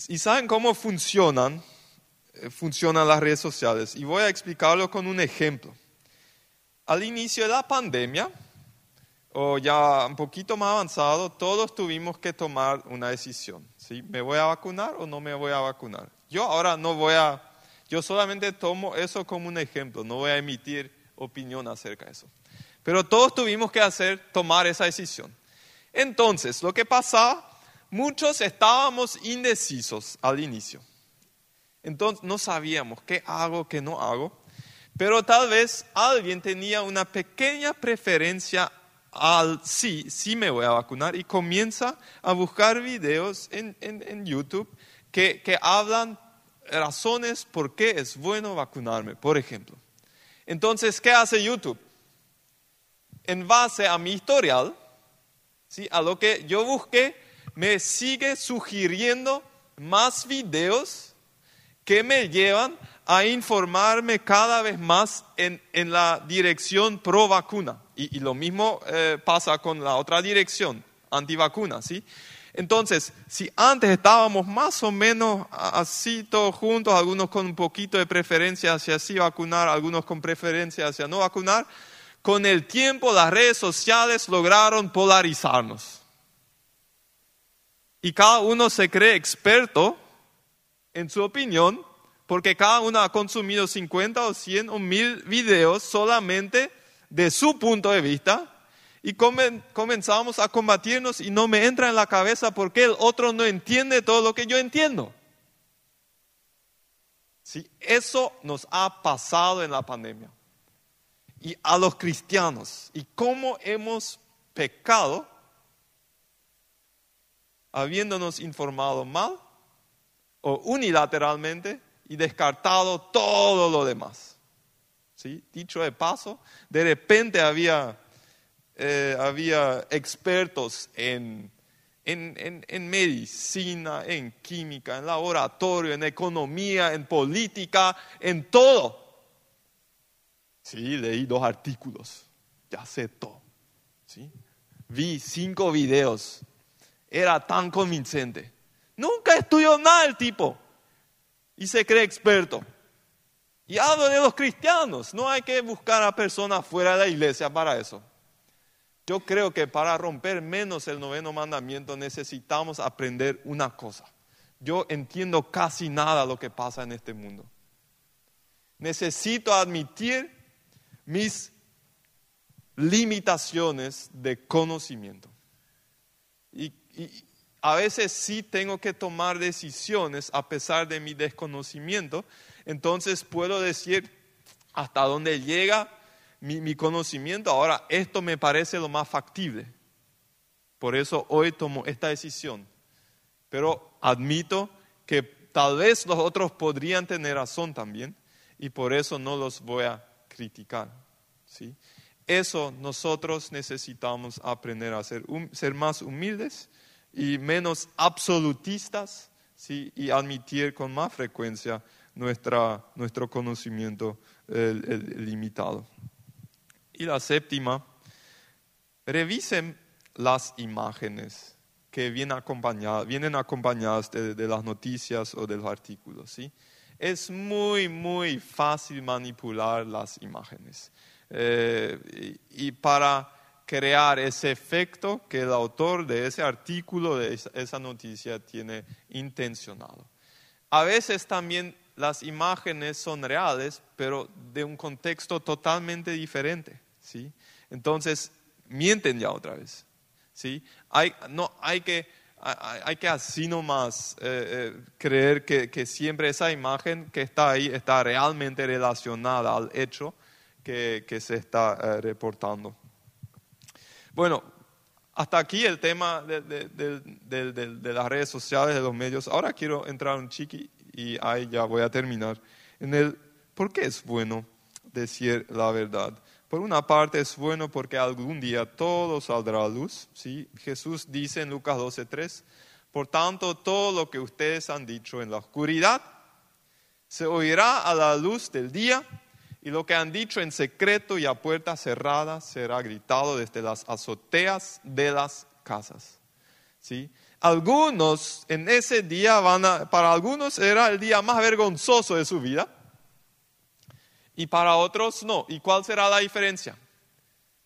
¿y 0.09 0.17
saben 0.17 0.47
cómo 0.47 0.73
funcionan? 0.73 1.63
eh, 2.33 2.49
Funcionan 2.49 3.07
las 3.07 3.21
redes 3.21 3.39
sociales. 3.39 3.95
Y 3.95 4.03
voy 4.03 4.23
a 4.23 4.27
explicarlo 4.27 4.91
con 4.91 5.07
un 5.07 5.21
ejemplo. 5.21 5.73
Al 6.85 7.01
inicio 7.01 7.43
de 7.43 7.49
la 7.49 7.65
pandemia, 7.65 8.29
o 9.31 9.57
ya 9.57 10.05
un 10.07 10.15
poquito 10.17 10.57
más 10.57 10.71
avanzado, 10.71 11.31
todos 11.31 11.73
tuvimos 11.73 12.17
que 12.17 12.33
tomar 12.33 12.83
una 12.87 13.09
decisión. 13.09 13.65
¿sí? 13.77 14.01
¿Me 14.01 14.19
voy 14.19 14.37
a 14.37 14.45
vacunar 14.45 14.95
o 14.97 15.07
no 15.07 15.21
me 15.21 15.33
voy 15.33 15.53
a 15.53 15.59
vacunar? 15.59 16.09
Yo 16.29 16.43
ahora 16.43 16.75
no 16.75 16.95
voy 16.95 17.13
a, 17.13 17.41
yo 17.91 18.01
solamente 18.01 18.53
tomo 18.53 18.95
eso 18.95 19.27
como 19.27 19.49
un 19.49 19.57
ejemplo, 19.57 20.05
no 20.05 20.15
voy 20.15 20.31
a 20.31 20.37
emitir 20.37 20.89
opinión 21.15 21.67
acerca 21.67 22.05
de 22.05 22.11
eso. 22.11 22.27
Pero 22.83 23.03
todos 23.03 23.35
tuvimos 23.35 23.69
que 23.69 23.81
hacer, 23.81 24.31
tomar 24.31 24.65
esa 24.65 24.85
decisión. 24.85 25.35
Entonces, 25.91 26.63
lo 26.63 26.73
que 26.73 26.85
pasaba, 26.85 27.51
muchos 27.89 28.39
estábamos 28.39 29.19
indecisos 29.23 30.17
al 30.21 30.39
inicio. 30.39 30.81
Entonces, 31.83 32.23
no 32.23 32.37
sabíamos 32.37 33.01
qué 33.03 33.23
hago, 33.25 33.67
qué 33.67 33.81
no 33.81 33.99
hago. 33.99 34.41
Pero 34.97 35.21
tal 35.23 35.49
vez 35.49 35.85
alguien 35.93 36.41
tenía 36.41 36.81
una 36.83 37.03
pequeña 37.03 37.73
preferencia 37.73 38.71
al 39.11 39.59
sí, 39.65 40.09
sí 40.09 40.37
me 40.37 40.49
voy 40.49 40.63
a 40.63 40.69
vacunar 40.69 41.17
y 41.17 41.25
comienza 41.25 41.97
a 42.21 42.31
buscar 42.31 42.81
videos 42.81 43.49
en, 43.51 43.75
en- 43.81 44.01
en 44.07 44.25
YouTube 44.25 44.69
que, 45.11 45.41
que 45.41 45.57
hablan 45.61 46.17
razones 46.69 47.45
por 47.45 47.75
qué 47.75 47.91
es 47.91 48.17
bueno 48.17 48.55
vacunarme, 48.55 49.15
por 49.15 49.37
ejemplo. 49.37 49.77
Entonces, 50.45 50.99
¿qué 50.99 51.11
hace 51.11 51.43
YouTube? 51.43 51.77
En 53.23 53.47
base 53.47 53.87
a 53.87 53.97
mi 53.97 54.13
historial, 54.13 54.75
¿sí? 55.67 55.87
a 55.91 56.01
lo 56.01 56.17
que 56.19 56.45
yo 56.47 56.65
busqué, 56.65 57.15
me 57.55 57.79
sigue 57.79 58.35
sugiriendo 58.35 59.43
más 59.77 60.27
videos 60.27 61.13
que 61.83 62.03
me 62.03 62.29
llevan 62.29 62.77
a 63.05 63.25
informarme 63.25 64.19
cada 64.19 64.61
vez 64.61 64.79
más 64.79 65.25
en, 65.37 65.61
en 65.73 65.91
la 65.91 66.23
dirección 66.27 66.99
pro 66.99 67.27
vacuna. 67.27 67.81
Y, 67.95 68.19
lo 68.19 68.33
mismo 68.33 68.79
eh, 68.87 69.17
pasa 69.23 69.57
con 69.59 69.83
la 69.83 69.95
otra 69.95 70.21
dirección, 70.21 70.83
antivacuna, 71.11 71.81
¿sí? 71.81 72.03
Entonces, 72.53 73.13
si 73.27 73.49
antes 73.55 73.89
estábamos 73.89 74.45
más 74.45 74.83
o 74.83 74.91
menos 74.91 75.47
así 75.51 76.23
todos 76.23 76.53
juntos, 76.55 76.93
algunos 76.93 77.29
con 77.29 77.45
un 77.45 77.55
poquito 77.55 77.97
de 77.97 78.05
preferencia 78.05 78.73
hacia 78.73 78.99
sí 78.99 79.15
vacunar, 79.15 79.69
algunos 79.69 80.03
con 80.03 80.21
preferencia 80.21 80.87
hacia 80.87 81.07
no 81.07 81.19
vacunar, 81.19 81.65
con 82.21 82.45
el 82.45 82.67
tiempo 82.67 83.13
las 83.13 83.31
redes 83.31 83.57
sociales 83.57 84.27
lograron 84.27 84.91
polarizarnos. 84.91 86.01
Y 88.01 88.13
cada 88.13 88.39
uno 88.39 88.69
se 88.69 88.89
cree 88.89 89.15
experto 89.15 89.97
en 90.93 91.09
su 91.09 91.23
opinión, 91.23 91.85
porque 92.27 92.55
cada 92.55 92.81
uno 92.81 92.99
ha 92.99 93.11
consumido 93.11 93.67
50 93.67 94.27
o 94.27 94.33
100 94.33 94.69
o 94.69 94.79
1000 94.79 95.23
videos 95.23 95.83
solamente 95.83 96.71
de 97.09 97.31
su 97.31 97.59
punto 97.59 97.91
de 97.91 98.01
vista 98.01 98.50
y 99.03 99.13
comen- 99.13 99.63
comenzamos 99.73 100.39
a 100.39 100.47
combatirnos 100.47 101.21
y 101.21 101.31
no 101.31 101.47
me 101.47 101.65
entra 101.65 101.89
en 101.89 101.95
la 101.95 102.07
cabeza 102.07 102.51
porque 102.51 102.83
el 102.83 102.95
otro 102.99 103.33
no 103.33 103.43
entiende 103.43 104.01
todo 104.01 104.21
lo 104.21 104.33
que 104.33 104.45
yo 104.45 104.57
entiendo. 104.57 105.13
Sí, 107.43 107.69
eso 107.79 108.31
nos 108.43 108.67
ha 108.71 109.01
pasado 109.01 109.63
en 109.63 109.71
la 109.71 109.81
pandemia. 109.81 110.29
Y 111.39 111.57
a 111.63 111.77
los 111.77 111.95
cristianos, 111.95 112.91
y 112.93 113.03
cómo 113.15 113.57
hemos 113.61 114.19
pecado 114.53 115.27
habiéndonos 117.71 118.39
informado 118.39 119.05
mal 119.05 119.39
o 120.41 120.57
unilateralmente 120.65 121.81
y 122.07 122.15
descartado 122.15 122.99
todo 123.01 123.69
lo 123.69 123.85
demás. 123.85 124.37
¿Sí? 125.15 125.43
Dicho 125.53 125.81
de 125.81 125.91
paso, 125.91 126.39
de 126.69 126.83
repente 126.83 127.39
había, 127.41 127.99
eh, 128.75 129.15
había 129.19 129.85
expertos 129.89 130.89
en, 130.95 131.51
en, 132.05 132.35
en- 132.37 132.65
en 132.67 132.89
medicina, 132.89 134.03
en 134.05 134.31
química, 134.41 134.97
en 134.97 135.05
laboratorio, 135.05 135.93
en 135.93 136.03
economía, 136.03 136.93
en 136.93 137.05
política, 137.05 137.95
en 138.19 138.49
todo. 138.49 138.99
Sí, 140.63 140.97
leí 140.97 141.25
dos 141.25 141.43
artículos, 141.43 142.25
ya 142.69 142.85
sé 142.85 143.07
todo. 143.07 143.41
¿sí? 144.05 144.31
Vi 144.87 145.19
cinco 145.19 145.71
videos, 145.71 146.41
era 147.09 147.45
tan 147.45 147.71
convincente. 147.71 148.51
Nunca 148.95 149.35
estudió 149.35 149.77
nada 149.77 150.05
el 150.05 150.15
tipo 150.17 150.57
y 151.57 151.65
se 151.67 151.85
cree 151.85 152.03
experto. 152.03 152.61
Y 153.67 153.77
hablo 153.77 154.09
de 154.09 154.17
los 154.19 154.33
cristianos, 154.33 155.13
no 155.13 155.29
hay 155.29 155.41
que 155.41 155.61
buscar 155.61 156.03
a 156.03 156.13
personas 156.15 156.65
fuera 156.65 156.93
de 156.93 156.97
la 156.99 157.07
iglesia 157.07 157.49
para 157.49 157.77
eso. 157.77 158.01
Yo 159.07 159.19
creo 159.19 159.51
que 159.51 159.67
para 159.67 159.97
romper 159.97 160.41
menos 160.41 160.87
el 160.87 160.99
noveno 160.99 161.33
mandamiento 161.33 161.97
necesitamos 161.97 162.79
aprender 162.79 163.41
una 163.43 163.75
cosa. 163.75 164.05
Yo 164.59 164.85
entiendo 164.89 165.51
casi 165.51 165.89
nada 165.89 166.25
lo 166.25 166.37
que 166.37 166.49
pasa 166.49 166.83
en 166.83 166.91
este 166.91 167.13
mundo. 167.13 167.49
Necesito 168.77 169.53
admitir 169.53 170.31
mis 171.05 171.51
limitaciones 172.75 174.09
de 174.13 174.45
conocimiento. 174.45 175.29
Y, 176.51 176.73
a 177.63 177.75
veces 177.75 178.11
sí 178.11 178.41
tengo 178.41 178.79
que 178.79 178.91
tomar 178.91 179.37
decisiones 179.37 180.31
a 180.33 180.49
pesar 180.49 180.87
de 180.87 180.99
mi 180.99 181.13
desconocimiento. 181.13 182.25
Entonces 182.65 183.23
puedo 183.23 183.61
decir 183.61 184.09
hasta 184.73 185.01
dónde 185.01 185.41
llega 185.41 185.87
mi, 186.41 186.75
conocimiento. 186.75 187.51
Ahora, 187.51 187.85
esto 187.87 188.21
me 188.21 188.37
parece 188.37 188.79
lo 188.79 188.89
más 188.89 189.07
factible. 189.07 189.67
Por 190.79 190.95
eso 190.95 191.25
hoy 191.29 191.51
tomo 191.51 191.85
esta 191.85 192.07
decisión. 192.07 192.67
Pero 193.49 193.97
admito 194.01 194.69
que 195.05 195.21
tal 195.21 195.77
vez 195.77 196.05
los 196.05 196.17
otros 196.17 196.51
podrían 196.51 197.05
tener 197.05 197.35
razón 197.35 197.73
también 197.73 198.15
y 198.57 198.69
por 198.69 198.93
eso 198.93 199.19
no 199.19 199.37
los 199.37 199.61
voy 199.61 199.83
a 199.83 200.03
criticar. 200.27 200.91
¿sí? 201.45 201.75
Eso 202.25 202.73
nosotros 202.79 203.51
necesitamos 203.51 204.41
aprender 204.43 204.93
a 204.93 205.03
ser, 205.03 205.23
ser 205.51 205.73
más 205.73 206.01
humildes 206.01 206.69
y 207.13 207.37
menos 207.37 207.89
absolutistas 207.97 209.29
¿sí? 209.55 209.91
y 209.95 210.09
admitir 210.09 210.73
con 210.73 210.93
más 210.93 211.13
frecuencia 211.13 211.83
nuestra, 212.15 212.83
nuestro 212.95 213.29
conocimiento 213.29 214.17
limitado. 214.47 215.85
Y 217.01 217.05
la 217.05 217.19
séptima, 217.19 217.83
revisen 219.07 219.75
las 220.13 220.53
imágenes 220.57 221.57
que 221.89 222.11
vienen 222.11 222.37
acompañadas, 222.37 224.11
de, 224.11 224.47
las 224.47 224.63
noticias 224.63 225.33
o 225.33 225.47
de 225.47 225.57
los 225.57 225.65
artículos. 225.65 226.29
¿sí? 226.29 226.51
Es 226.99 227.31
muy, 227.31 227.89
muy 227.89 228.37
fácil 228.37 229.01
manipular 229.01 229.83
las 229.87 230.21
imágenes. 230.21 230.91
Eh, 231.31 232.37
y, 232.51 232.71
para 232.71 233.27
crear 233.65 234.19
ese 234.19 234.51
efecto 234.51 235.21
que 235.27 235.39
el 235.39 235.51
autor 235.51 236.05
de 236.05 236.27
ese 236.27 236.43
artículo, 236.43 237.17
de 237.17 237.33
esa, 237.33 237.79
noticia, 237.79 238.37
tiene 238.37 238.85
intencionado. 239.09 240.07
A 240.69 240.83
veces 240.83 241.25
también 241.25 241.75
las 241.95 242.21
imágenes 242.21 242.97
son 242.97 243.23
reales, 243.23 243.81
pero 243.95 244.29
de 244.53 244.63
un 244.63 244.77
contexto 244.77 245.39
totalmente 245.39 246.11
diferente. 246.11 246.90
¿Sí? 247.01 247.31
Entonces, 247.69 248.31
mienten 248.67 249.19
ya 249.19 249.31
otra 249.31 249.55
vez. 249.55 249.85
¿sí? 250.33 250.63
Hay, 250.89 251.13
no, 251.29 251.51
hay, 251.61 251.81
que, 251.81 252.07
hay, 252.39 252.95
que 252.95 253.07
así 253.07 253.47
nomás 253.47 254.15
eh, 254.21 254.73
eh, 254.75 254.83
creer 254.97 255.45
que, 255.45 255.85
siempre 255.85 256.29
esa 256.29 256.51
imagen 256.51 257.09
que 257.11 257.21
está 257.21 257.51
ahí 257.51 257.67
está 257.67 258.03
realmente 258.03 258.65
relacionada 258.65 259.55
al 259.55 259.69
hecho 259.73 260.13
que, 260.63 261.05
se 261.19 261.35
está 261.35 261.77
eh, 261.81 262.01
reportando. 262.01 262.75
Bueno, 264.13 264.43
hasta 265.13 265.37
aquí 265.37 265.65
el 265.65 265.79
tema 265.79 266.21
de, 266.21 266.41
de, 266.41 267.93
las 267.93 268.07
redes 268.07 268.29
sociales, 268.29 268.75
de 268.75 268.81
los 268.81 268.93
medios. 268.93 269.27
Ahora 269.27 269.53
quiero 269.53 269.85
entrar 269.87 270.17
un 270.17 270.29
chiqui 270.29 270.69
y 270.93 271.17
ahí 271.21 271.47
ya 271.49 271.63
voy 271.63 271.81
a 271.81 271.89
terminar. 271.89 272.41
En 272.79 272.93
el, 272.93 273.17
¿por 273.53 273.71
qué 273.71 273.81
es 273.81 274.03
bueno 274.03 274.45
decir 274.91 275.45
la 275.49 275.71
verdad? 275.71 276.17
Por 276.51 276.59
una 276.59 276.85
parte 276.85 277.21
es 277.21 277.37
bueno 277.37 277.71
porque 277.71 277.97
algún 277.97 278.41
día 278.41 278.65
todo 278.65 279.21
saldrá 279.21 279.63
a 279.63 279.69
luz. 279.69 280.09
¿sí? 280.13 280.49
Jesús 280.57 281.09
dice 281.09 281.39
en 281.39 281.49
Lucas 281.49 281.77
12:3, 281.77 282.43
por 282.91 283.07
tanto 283.07 283.55
todo 283.55 283.93
lo 283.93 284.09
que 284.09 284.19
ustedes 284.19 284.69
han 284.69 284.85
dicho 284.85 285.21
en 285.21 285.31
la 285.31 285.37
oscuridad 285.37 286.01
se 287.07 287.25
oirá 287.25 287.79
a 287.79 287.95
la 287.95 288.17
luz 288.17 288.51
del 288.51 288.69
día 288.69 289.01
y 289.61 289.69
lo 289.69 289.85
que 289.85 289.95
han 289.95 290.11
dicho 290.11 290.41
en 290.41 290.51
secreto 290.51 291.17
y 291.17 291.25
a 291.25 291.35
puerta 291.35 291.77
cerrada 291.77 292.41
será 292.41 292.81
gritado 292.81 293.37
desde 293.37 293.61
las 293.61 293.87
azoteas 293.87 294.81
de 294.83 295.13
las 295.13 295.47
casas. 295.63 296.19
¿sí? 296.81 297.09
Algunos 297.39 298.43
en 298.49 298.67
ese 298.67 299.03
día 299.03 299.39
van 299.39 299.63
a, 299.63 299.89
para 299.89 300.11
algunos 300.11 300.59
era 300.59 300.89
el 300.89 300.99
día 300.99 301.21
más 301.21 301.37
vergonzoso 301.37 302.15
de 302.15 302.25
su 302.25 302.41
vida 302.41 302.67
y 304.41 304.47
para 304.47 304.75
otros 304.75 305.21
no. 305.23 305.45
¿Y 305.49 305.59
cuál 305.59 305.85
será 305.85 306.09
la 306.09 306.17
diferencia? 306.17 306.75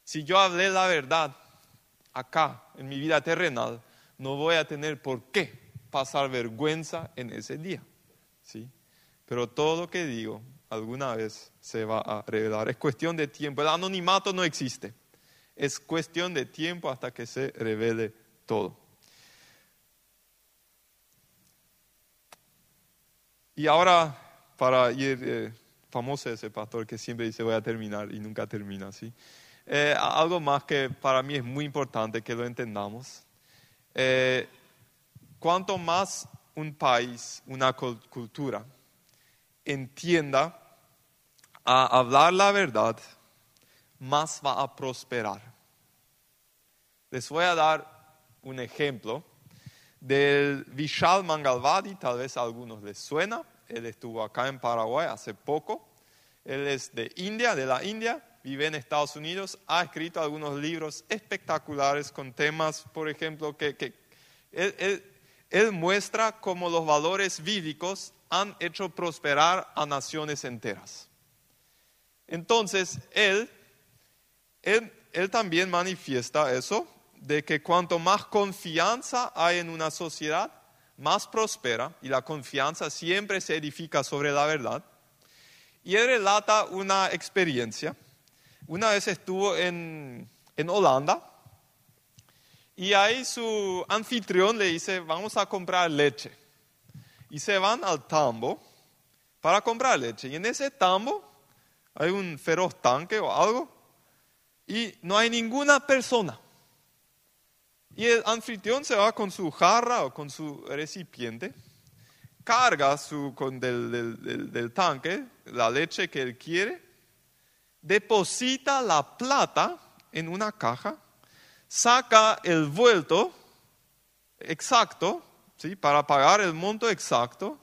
Si 0.04 0.26
yo 0.26 0.38
hablé 0.38 0.70
la 0.70 0.88
verdad 0.88 1.34
acá, 2.12 2.66
en 2.76 2.90
mi 2.90 3.00
vida 3.00 3.22
terrenal, 3.22 3.82
no 4.18 4.36
voy 4.36 4.56
a 4.56 4.68
tener 4.68 5.02
por 5.02 5.24
qué 5.32 5.58
pasar 5.90 6.30
vergüenza 6.30 7.12
en 7.16 7.32
ese 7.32 7.58
día. 7.58 7.82
¿sí? 8.44 8.68
Pero 9.26 9.48
todo 9.48 9.84
lo 9.84 9.90
que 9.90 10.06
digo 10.06 10.42
alguna 10.70 11.16
vez 11.16 11.54
se 11.62 11.86
va 11.86 12.00
a 12.00 12.26
revelar. 12.28 12.68
Es 12.68 12.76
cuestión 12.76 13.16
de 13.16 13.30
tiempo. 13.30 13.62
El 13.62 13.70
anonimato 13.70 14.34
no 14.34 14.44
existe. 14.44 14.94
Es 15.56 15.80
cuestión 15.80 16.34
de 16.34 16.46
tiempo 16.46 16.90
hasta 16.90 17.14
que 17.14 17.26
se 17.26 17.52
revele 17.52 18.14
todo. 18.46 18.78
Y 23.56 23.66
ahora, 23.68 24.14
para 24.58 24.92
ir 24.92 25.20
eh, 25.24 25.54
famoso 25.96 26.30
ese 26.30 26.50
pastor 26.50 26.86
que 26.86 26.98
siempre 26.98 27.26
dice 27.26 27.42
voy 27.42 27.54
a 27.54 27.62
terminar 27.62 28.14
y 28.14 28.20
nunca 28.20 28.46
termina, 28.46 28.92
¿sí? 28.92 29.14
Eh, 29.66 29.96
algo 29.98 30.42
más 30.42 30.66
que 30.66 30.90
para 30.90 31.24
mí 31.24 31.36
es 31.36 31.44
muy 31.44 31.64
importante 31.64 32.22
que 32.22 32.36
lo 32.36 32.46
entendamos. 32.46 33.24
Eh, 33.94 34.46
cuanto 35.40 35.78
más 35.78 36.28
un 36.54 36.76
país, 36.76 37.42
una 37.48 37.72
cultura, 37.72 38.66
entienda 39.64 40.60
a 41.64 41.98
hablar 41.98 42.34
la 42.34 42.52
verdad, 42.52 42.98
más 43.98 44.42
va 44.46 44.62
a 44.62 44.76
prosperar. 44.76 45.42
Les 47.10 47.30
voy 47.30 47.46
a 47.46 47.56
dar 47.56 47.88
un 48.42 48.60
ejemplo 48.60 49.24
del 50.02 50.66
Vishal 50.66 51.24
Mangalwadi, 51.24 51.96
tal 51.96 52.18
vez 52.18 52.36
a 52.36 52.42
algunos 52.42 52.84
les 52.84 52.98
suena. 52.98 53.44
Él 53.68 53.86
estuvo 53.86 54.24
acá 54.24 54.48
en 54.48 54.60
Paraguay 54.60 55.08
hace 55.08 55.34
poco. 55.34 55.88
Él 56.44 56.68
es 56.68 56.94
de 56.94 57.12
India, 57.16 57.56
de 57.56 57.66
la 57.66 57.84
India, 57.84 58.24
vive 58.44 58.68
en 58.68 58.76
Estados 58.76 59.16
Unidos, 59.16 59.58
ha 59.66 59.82
escrito 59.82 60.22
algunos 60.22 60.60
libros 60.60 61.04
espectaculares 61.10 62.12
con 62.12 62.32
temas, 62.32 62.86
por 62.94 63.10
ejemplo, 63.10 63.58
que, 63.58 63.94
él, 64.52 65.72
muestra 65.72 66.40
cómo 66.40 66.70
los 66.70 66.86
valores 66.86 67.42
bíblicos 67.42 68.14
han 68.30 68.56
hecho 68.60 68.90
prosperar 68.90 69.72
a 69.76 69.88
naciones 69.88 70.44
enteras. 70.44 71.10
Entonces, 72.28 73.00
él, 73.12 73.50
él, 74.62 74.94
él 75.12 75.30
también 75.32 75.70
manifiesta 75.70 76.54
eso, 76.54 76.88
de 77.16 77.44
que 77.44 77.64
cuanto 77.64 77.98
más 77.98 78.26
confianza 78.26 79.34
hay 79.36 79.58
en 79.58 79.70
una 79.70 79.90
sociedad, 79.90 80.52
más 80.98 81.28
prospera 81.28 81.94
y 82.02 82.08
la 82.08 82.24
confianza 82.24 82.90
siempre 82.90 83.42
se 83.42 83.56
edifica 83.56 84.04
sobre 84.04 84.32
la 84.32 84.46
verdad. 84.46 84.84
Y 85.84 85.96
él 85.96 86.08
relata 86.08 86.66
una 86.66 87.10
experiencia. 87.12 87.96
Una 88.68 88.90
vez 88.90 89.08
estuvo 89.08 89.56
en, 89.56 90.30
en 90.58 90.70
Holanda 90.70 91.22
y 92.76 92.94
ahí 92.94 93.24
su 93.24 93.86
anfitrión 93.88 94.58
le 94.58 94.66
dice, 94.66 95.00
vamos 95.00 95.38
a 95.38 95.46
comprar 95.46 95.90
leche. 95.90 96.32
Y 97.30 97.40
se 97.40 97.58
van 97.58 97.84
al 97.84 98.06
tambo 98.06 98.62
para 99.40 99.62
comprar 99.62 100.00
leche. 100.00 100.28
Y 100.28 100.36
en 100.36 100.46
ese 100.46 100.72
tambo 100.72 101.24
hay 101.94 102.10
un 102.10 102.38
feroz 102.38 102.82
tanque 102.82 103.20
o 103.20 103.32
algo 103.34 103.70
y 104.68 104.94
no 105.02 105.18
hay 105.18 105.30
ninguna 105.30 105.86
persona. 105.86 106.40
Y 107.96 108.06
el 108.06 108.24
anfitrión 108.26 108.84
se 108.84 108.96
va 108.96 109.14
con 109.14 109.32
su 109.32 109.50
jarra 109.52 110.04
o 110.04 110.14
con 110.14 110.30
su 110.30 110.64
recipiente, 110.68 111.54
carga 112.44 112.98
su, 112.98 113.34
con 113.36 113.60
del, 113.60 114.52
del, 114.52 114.74
tanque 114.74 115.26
la 115.46 115.70
leche 115.70 116.10
que 116.10 116.22
él 116.22 116.38
quiere, 116.38 116.84
deposita 117.82 118.82
la 118.82 119.18
plata 119.18 119.80
en 120.12 120.28
una 120.28 120.52
caja, 120.52 120.98
saca 121.68 122.40
el 122.44 122.66
vuelto 122.66 123.34
exacto, 124.40 125.24
¿sí? 125.56 125.76
para 125.76 126.06
pagar 126.06 126.42
el 126.42 126.54
monto 126.54 126.90
exacto, 126.90 127.58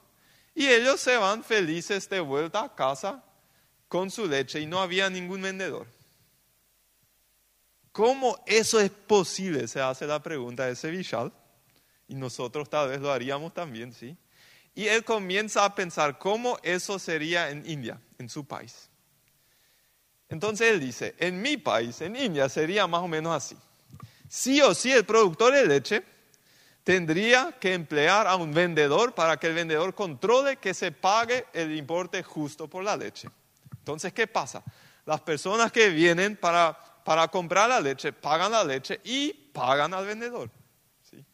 y 0.54 0.66
ellos 0.66 1.00
se 1.00 1.16
van 1.16 1.44
felices 1.44 2.08
de 2.08 2.20
vuelta 2.20 2.64
a 2.64 2.74
casa 2.74 3.22
con 3.86 4.10
su 4.10 4.26
leche 4.26 4.60
y 4.60 4.66
no 4.66 4.80
había 4.80 5.10
ningún 5.10 5.42
vendedor. 5.42 5.86
¿Cómo 7.92 8.42
eso 8.46 8.81
es 8.81 8.90
posible? 8.90 9.68
Se 9.68 9.81
hace 9.81 10.07
la 10.07 10.22
pregunta 10.22 10.66
de 10.66 10.72
ese 10.72 10.90
Vishal. 10.90 11.33
Y 12.09 12.14
nosotros 12.14 12.68
tal 12.68 12.88
vez 12.88 13.00
lo 13.00 13.12
haríamos 13.12 13.55
también, 13.55 13.92
¿sí? 13.92 14.16
Y 14.74 14.87
él 14.87 15.05
comienza 15.05 15.64
a 15.64 15.74
pensar 15.74 16.18
cómo 16.18 16.59
eso 16.62 16.98
sería 16.98 17.50
en 17.50 17.64
India, 17.68 18.00
en 18.18 18.28
su 18.28 18.46
país. 18.46 18.88
Entonces 20.28 20.72
él 20.72 20.81
dice, 20.81 21.14
en 21.18 21.40
mi 21.42 21.59
país, 21.59 22.00
en 22.00 22.16
India, 22.16 22.48
sería 22.48 22.87
más 22.87 23.02
o 23.02 23.09
menos 23.09 23.35
así. 23.35 23.57
Sí 24.28 24.62
o 24.62 24.74
sí 24.74 24.90
el 24.90 25.05
productor 25.05 25.52
de 25.52 25.66
leche 25.66 26.02
tendría 26.85 27.52
que 27.61 27.74
emplear 27.74 28.26
a 28.26 28.37
un 28.37 28.52
vendedor 28.52 29.14
para 29.14 29.37
que 29.37 29.48
el 29.48 29.55
vendedor 29.55 29.94
controle 29.94 30.57
que 30.57 30.72
se 30.72 30.90
pague 30.90 31.46
el 31.52 31.76
importe 31.76 32.22
justo 32.22 32.66
por 32.66 32.83
la 32.83 32.96
leche. 32.96 33.28
Entonces, 33.78 34.12
¿qué 34.12 34.26
pasa? 34.26 34.62
Las 35.05 35.20
personas 35.20 35.70
que 35.70 35.90
vienen 35.90 36.37
para, 36.37 36.78
para 37.04 37.28
comprar 37.28 37.68
la 37.68 37.80
leche 37.80 38.12
pagan 38.12 38.52
la 38.52 38.64
leche 38.64 39.00
y 39.04 39.32
pagan 39.32 39.94
al 39.94 40.06
vendedor. 40.06 40.50
¿sí? 41.02 41.24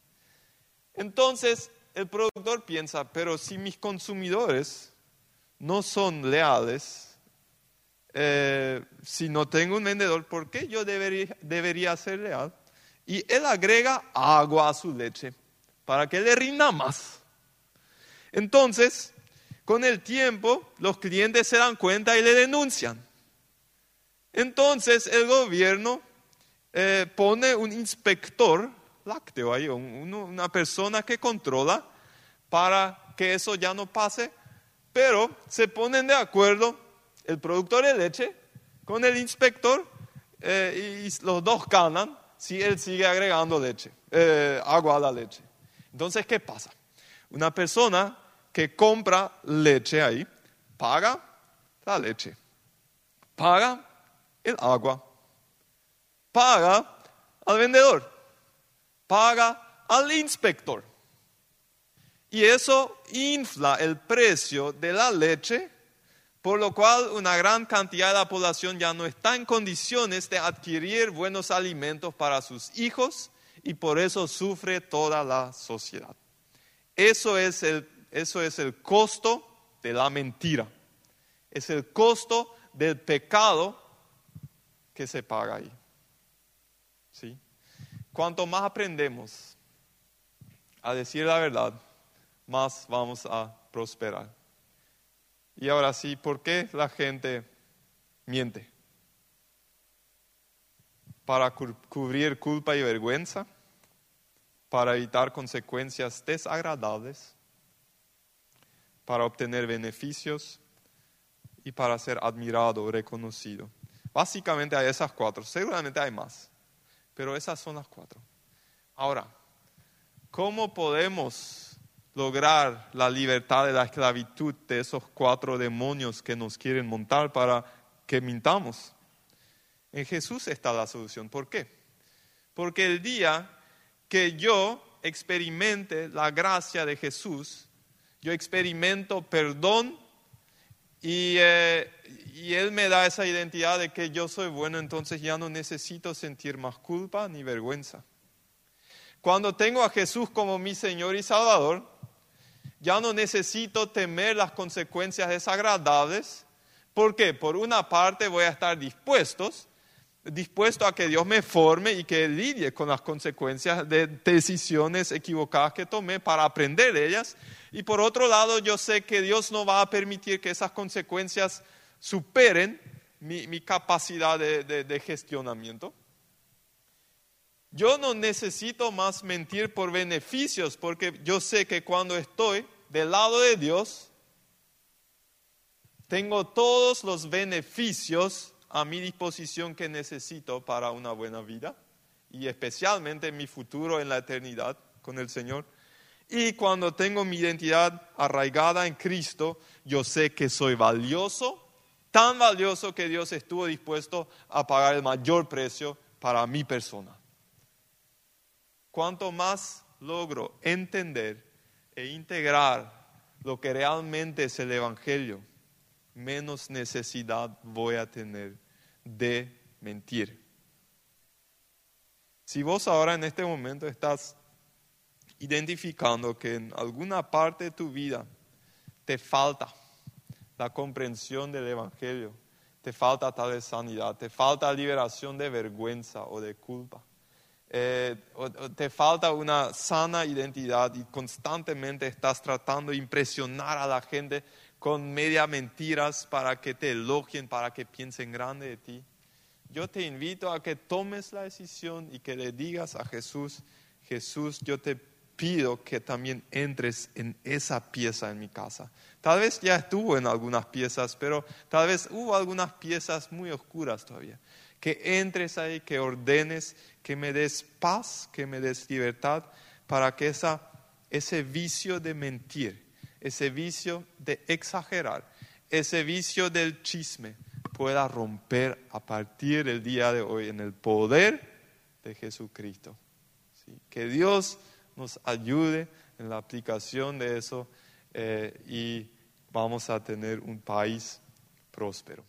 Entonces, 0.94 1.70
el 1.94 2.08
productor 2.08 2.64
piensa, 2.64 3.12
pero 3.12 3.38
si 3.38 3.58
mis 3.58 3.76
consumidores 3.76 4.92
no 5.58 5.82
son 5.82 6.30
leales, 6.30 7.18
eh, 8.14 8.84
si 9.02 9.28
no 9.28 9.48
tengo 9.48 9.76
un 9.76 9.84
vendedor, 9.84 10.24
¿por 10.26 10.50
qué 10.50 10.68
yo 10.68 10.84
debería, 10.84 11.36
debería 11.40 11.96
ser 11.96 12.20
leal? 12.20 12.54
Y 13.06 13.24
él 13.32 13.46
agrega 13.46 14.10
agua 14.14 14.68
a 14.68 14.74
su 14.74 14.94
leche 14.94 15.32
para 15.84 16.06
que 16.06 16.20
le 16.20 16.34
rinda 16.34 16.70
más. 16.70 17.20
Entonces, 18.32 19.14
con 19.64 19.84
el 19.84 20.02
tiempo, 20.02 20.72
los 20.78 20.98
clientes 20.98 21.48
se 21.48 21.58
dan 21.58 21.76
cuenta 21.76 22.16
y 22.18 22.22
le 22.22 22.34
denuncian. 22.34 23.07
Entonces, 24.32 25.06
el 25.06 25.26
gobierno 25.26 26.00
eh, 26.72 27.06
pone 27.16 27.54
un 27.54 27.72
inspector 27.72 28.70
lácteo 29.04 29.52
ahí, 29.52 29.68
una 29.68 30.48
persona 30.50 31.02
que 31.02 31.18
controla 31.18 31.84
para 32.48 33.14
que 33.16 33.34
eso 33.34 33.54
ya 33.54 33.74
no 33.74 33.86
pase, 33.86 34.30
pero 34.92 35.30
se 35.48 35.66
ponen 35.66 36.06
de 36.06 36.14
acuerdo 36.14 36.78
el 37.24 37.38
productor 37.38 37.84
de 37.84 37.94
leche 37.94 38.36
con 38.84 39.04
el 39.04 39.16
inspector 39.16 39.86
eh, 40.40 41.04
y 41.04 41.24
los 41.24 41.42
dos 41.42 41.66
ganan 41.66 42.16
si 42.36 42.62
él 42.62 42.78
sigue 42.78 43.06
agregando 43.06 43.58
leche, 43.58 43.90
eh, 44.10 44.60
agua 44.64 44.96
a 44.96 45.00
la 45.00 45.12
leche. 45.12 45.42
Entonces, 45.92 46.26
¿qué 46.26 46.38
pasa? 46.38 46.70
Una 47.30 47.52
persona 47.52 48.16
que 48.52 48.76
compra 48.76 49.40
leche 49.44 50.02
ahí, 50.02 50.26
paga 50.76 51.20
la 51.84 51.98
leche, 51.98 52.36
paga 53.34 53.87
el 54.44 54.56
agua, 54.58 55.04
paga 56.32 56.98
al 57.46 57.58
vendedor, 57.58 58.10
paga 59.06 59.84
al 59.88 60.10
inspector. 60.12 60.84
Y 62.30 62.44
eso 62.44 63.02
infla 63.12 63.76
el 63.76 63.98
precio 63.98 64.72
de 64.72 64.92
la 64.92 65.10
leche 65.10 65.70
por 66.42 66.60
lo 66.60 66.72
cual 66.72 67.10
una 67.10 67.36
gran 67.36 67.66
cantidad 67.66 68.08
de 68.08 68.14
la 68.14 68.28
población 68.28 68.78
ya 68.78 68.94
no 68.94 69.06
está 69.06 69.34
en 69.34 69.44
condiciones 69.44 70.30
de 70.30 70.38
adquirir 70.38 71.10
buenos 71.10 71.50
alimentos 71.50 72.14
para 72.14 72.40
sus 72.40 72.76
hijos 72.78 73.30
y 73.62 73.74
por 73.74 73.98
eso 73.98 74.28
sufre 74.28 74.80
toda 74.80 75.24
la 75.24 75.52
sociedad. 75.52 76.14
Eso 76.94 77.36
es 77.36 77.62
el, 77.62 77.88
eso 78.10 78.40
es 78.40 78.58
el 78.58 78.80
costo 78.80 79.46
de 79.82 79.92
la 79.92 80.10
mentira, 80.10 80.68
es 81.50 81.70
el 81.70 81.92
costo 81.92 82.54
del 82.72 82.98
pecado 83.00 83.78
que 84.98 85.06
se 85.06 85.22
paga 85.22 85.54
ahí. 85.54 85.72
¿Sí? 87.12 87.38
Cuanto 88.12 88.44
más 88.48 88.62
aprendemos 88.62 89.56
a 90.82 90.92
decir 90.92 91.24
la 91.24 91.38
verdad, 91.38 91.72
más 92.48 92.84
vamos 92.88 93.24
a 93.24 93.56
prosperar. 93.70 94.28
Y 95.54 95.68
ahora 95.68 95.92
sí, 95.92 96.16
¿por 96.16 96.42
qué 96.42 96.68
la 96.72 96.88
gente 96.88 97.48
miente? 98.26 98.68
Para 101.24 101.54
cubrir 101.54 102.40
culpa 102.40 102.74
y 102.74 102.82
vergüenza, 102.82 103.46
para 104.68 104.96
evitar 104.96 105.32
consecuencias 105.32 106.24
desagradables, 106.26 107.36
para 109.04 109.24
obtener 109.24 109.64
beneficios 109.68 110.58
y 111.62 111.70
para 111.70 111.96
ser 112.00 112.18
admirado 112.20 112.82
o 112.82 112.90
reconocido. 112.90 113.70
Básicamente 114.18 114.74
hay 114.74 114.88
esas 114.88 115.12
cuatro, 115.12 115.44
seguramente 115.44 116.00
hay 116.00 116.10
más, 116.10 116.50
pero 117.14 117.36
esas 117.36 117.60
son 117.60 117.76
las 117.76 117.86
cuatro. 117.86 118.20
Ahora, 118.96 119.28
¿cómo 120.28 120.74
podemos 120.74 121.78
lograr 122.16 122.90
la 122.94 123.08
libertad 123.08 123.66
de 123.66 123.72
la 123.72 123.84
esclavitud 123.84 124.52
de 124.66 124.80
esos 124.80 125.04
cuatro 125.14 125.56
demonios 125.56 126.20
que 126.20 126.34
nos 126.34 126.58
quieren 126.58 126.84
montar 126.84 127.32
para 127.32 127.64
que 128.08 128.20
mintamos. 128.20 128.92
En 129.92 130.04
Jesús 130.04 130.48
está 130.48 130.72
la 130.72 130.88
solución. 130.88 131.28
¿Por 131.28 131.48
qué? 131.48 131.70
Porque 132.54 132.86
el 132.86 133.00
día 133.00 133.48
que 134.08 134.32
yo 134.32 134.98
experimente 135.04 136.08
la 136.08 136.32
gracia 136.32 136.84
de 136.84 136.96
Jesús, 136.96 137.68
yo 138.20 138.32
experimento 138.32 139.22
perdón 139.22 139.96
y, 141.00 141.36
eh, 141.38 141.90
y, 142.34 142.54
Él 142.54 142.72
me 142.72 142.88
da 142.88 143.06
esa 143.06 143.26
identidad 143.26 143.78
de 143.78 143.90
que 143.90 144.10
yo 144.10 144.28
soy 144.28 144.48
bueno, 144.48 144.78
entonces 144.78 145.20
ya 145.20 145.38
no 145.38 145.48
necesito 145.48 146.14
sentir 146.14 146.58
más 146.58 146.78
culpa 146.78 147.28
ni 147.28 147.42
vergüenza. 147.42 148.04
Cuando 149.20 149.54
tengo 149.54 149.82
a 149.82 149.90
Jesús 149.90 150.30
como 150.30 150.58
mi 150.58 150.74
Señor 150.74 151.16
y 151.16 151.22
Salvador, 151.22 151.88
ya 152.80 153.00
no 153.00 153.12
necesito 153.12 153.90
temer 153.90 154.36
las 154.36 154.52
consecuencias 154.52 155.28
desagradables. 155.28 156.46
¿Por 156.94 157.16
qué? 157.16 157.34
Por 157.34 157.56
una 157.56 157.88
parte 157.88 158.28
voy 158.28 158.44
a 158.44 158.48
estar 158.48 158.78
dispuestos, 158.78 159.68
dispuesto 160.24 160.86
a 160.86 160.94
que 160.94 161.08
Dios 161.08 161.24
me 161.24 161.42
forme 161.42 161.92
y 161.92 162.04
que 162.04 162.28
lidie 162.28 162.72
con 162.72 162.88
las 162.88 163.00
consecuencias 163.00 163.88
de 163.88 164.06
decisiones 164.06 165.12
equivocadas 165.12 165.72
que 165.72 165.86
tomé 165.86 166.20
para 166.20 166.44
aprender 166.44 166.92
de 166.92 167.06
ellas. 167.06 167.36
Y 167.72 167.82
por 167.82 168.00
otro 168.00 168.28
lado, 168.28 168.58
yo 168.58 168.78
sé 168.78 169.02
que 169.02 169.22
Dios 169.22 169.52
no 169.52 169.64
va 169.64 169.80
a 169.80 169.90
permitir 169.90 170.40
que 170.40 170.50
esas 170.50 170.72
consecuencias 170.72 171.62
superen 171.98 172.80
mi, 173.20 173.60
capacidad 173.60 174.38
de 174.38 175.02
gestionamiento. 175.04 175.94
Yo 177.70 177.98
no 177.98 178.14
necesito 178.14 178.90
más 178.90 179.22
mentir 179.22 179.74
por 179.74 179.92
beneficios 179.92 180.76
porque 180.76 181.20
yo 181.22 181.40
sé 181.40 181.66
que 181.66 181.84
cuando 181.84 182.16
estoy 182.16 182.66
del 182.88 183.10
lado 183.10 183.40
de 183.40 183.56
Dios, 183.56 184.10
tengo 186.06 186.46
todos 186.46 187.04
los 187.04 187.28
beneficios 187.28 188.54
a 188.70 188.84
mi 188.84 189.00
disposición 189.00 189.74
que 189.74 189.88
necesito 189.88 190.64
para 190.64 190.90
una 190.90 191.12
buena 191.12 191.40
vida 191.40 191.76
y 192.30 192.46
especialmente 192.46 193.32
mi 193.32 193.46
futuro 193.46 194.00
en 194.00 194.08
la 194.08 194.18
eternidad 194.18 194.76
con 195.02 195.18
el 195.18 195.28
Señor. 195.28 195.64
Y 196.28 196.52
cuando 196.52 196.94
tengo 196.94 197.24
mi 197.24 197.38
identidad 197.38 198.10
arraigada 198.16 198.86
en 198.86 198.94
Cristo, 198.94 199.58
yo 199.84 200.04
sé 200.04 200.34
que 200.34 200.50
soy 200.50 200.74
valioso, 200.74 201.66
tan 202.10 202.38
valioso 202.38 202.94
que 202.94 203.08
Dios 203.08 203.32
estuvo 203.32 203.66
dispuesto 203.66 204.28
a 204.48 204.66
pagar 204.66 204.96
el 204.96 205.02
mayor 205.02 205.48
precio 205.48 205.96
para 206.18 206.46
mi 206.46 206.64
persona 206.64 207.18
cuanto 208.98 209.30
más 209.30 209.84
logro 210.00 210.58
entender 210.60 211.44
e 211.94 212.06
integrar 212.06 213.06
lo 213.44 213.60
que 213.60 213.72
realmente 213.72 214.42
es 214.42 214.58
el 214.58 214.72
Evangelio, 214.72 215.40
menos 216.18 216.68
necesidad 216.68 217.58
voy 217.62 217.94
a 217.94 218.10
tener 218.10 218.58
de 219.04 219.56
mentir. 219.80 220.44
Si 222.44 222.62
vos 222.62 222.88
ahora 222.88 223.14
en 223.14 223.24
este 223.24 223.44
momento 223.44 223.86
estás 223.86 224.36
identificando 225.38 226.38
que 226.38 226.56
en 226.56 226.72
alguna 226.76 227.30
parte 227.30 227.64
de 227.64 227.70
tu 227.70 227.90
vida 227.90 228.26
te 229.04 229.16
falta 229.16 229.68
la 230.56 230.70
comprensión 230.70 231.52
del 231.52 231.68
Evangelio, 231.68 232.34
te 232.82 232.92
falta 232.92 233.30
tal 233.32 233.52
vez 233.52 233.64
sanidad, 233.64 234.16
te 234.16 234.28
falta 234.28 234.72
liberación 234.72 235.38
de 235.38 235.48
vergüenza 235.48 236.24
o 236.24 236.40
de 236.40 236.56
culpa, 236.56 237.02
eh, 237.70 238.16
te 238.74 238.88
falta 238.88 239.30
una 239.32 239.74
sana 239.74 240.24
identidad 240.24 240.94
y 240.94 241.04
constantemente 241.04 242.06
estás 242.06 242.40
tratando 242.40 242.92
de 242.92 242.98
impresionar 242.98 243.76
a 243.76 243.86
la 243.86 244.00
gente 244.00 244.42
con 244.78 245.12
media 245.12 245.46
mentiras 245.46 246.26
para 246.26 246.60
que 246.60 246.74
te 246.74 246.92
elogien, 246.92 247.48
para 247.48 247.72
que 247.72 247.84
piensen 247.84 248.32
grande 248.32 248.68
de 248.68 248.76
ti. 248.76 249.04
Yo 249.70 249.88
te 249.88 250.02
invito 250.02 250.52
a 250.52 250.62
que 250.62 250.76
tomes 250.76 251.32
la 251.32 251.42
decisión 251.42 252.08
y 252.12 252.20
que 252.20 252.36
le 252.36 252.52
digas 252.52 252.94
a 252.94 253.04
Jesús, 253.04 253.60
Jesús, 254.04 254.60
yo 254.60 254.78
te 254.78 254.96
pido 254.96 255.84
que 255.84 256.00
también 256.00 256.42
entres 256.50 257.10
en 257.14 257.36
esa 257.44 257.92
pieza 257.92 258.30
en 258.30 258.38
mi 258.38 258.48
casa. 258.48 258.90
Tal 259.20 259.40
vez 259.40 259.60
ya 259.60 259.76
estuvo 259.76 260.16
en 260.16 260.26
algunas 260.26 260.66
piezas, 260.66 261.16
pero 261.16 261.44
tal 261.68 261.88
vez 261.88 262.08
hubo 262.10 262.34
algunas 262.34 262.72
piezas 262.74 263.30
muy 263.30 263.50
oscuras 263.50 264.04
todavía 264.04 264.38
que 264.80 265.00
entres 265.20 265.58
ahí, 265.58 265.80
que 265.80 265.98
ordenes, 265.98 266.76
que 267.02 267.16
me 267.16 267.32
des 267.32 267.62
paz, 267.62 268.28
que 268.32 268.46
me 268.46 268.60
des 268.60 268.88
libertad, 268.88 269.44
para 269.86 270.14
que 270.14 270.28
esa, 270.28 270.70
ese 271.10 271.42
vicio 271.42 272.00
de 272.00 272.14
mentir, 272.14 272.84
ese 273.20 273.50
vicio 273.50 274.04
de 274.18 274.44
exagerar, 274.46 275.30
ese 275.70 276.04
vicio 276.04 276.50
del 276.50 276.82
chisme 276.82 277.36
pueda 277.72 278.08
romper 278.08 278.86
a 278.90 279.04
partir 279.04 279.64
del 279.64 279.82
día 279.82 280.12
de 280.12 280.20
hoy 280.20 280.48
en 280.48 280.60
el 280.60 280.72
poder 280.72 281.40
de 282.02 282.14
Jesucristo. 282.14 282.96
Que 283.90 284.06
Dios 284.06 284.58
nos 284.96 285.20
ayude 285.24 285.88
en 286.18 286.28
la 286.28 286.38
aplicación 286.38 287.18
de 287.18 287.38
eso 287.38 287.68
eh, 288.14 288.60
y 288.66 289.08
vamos 289.52 289.90
a 289.90 290.02
tener 290.02 290.40
un 290.40 290.60
país 290.60 291.20
próspero. 291.70 292.24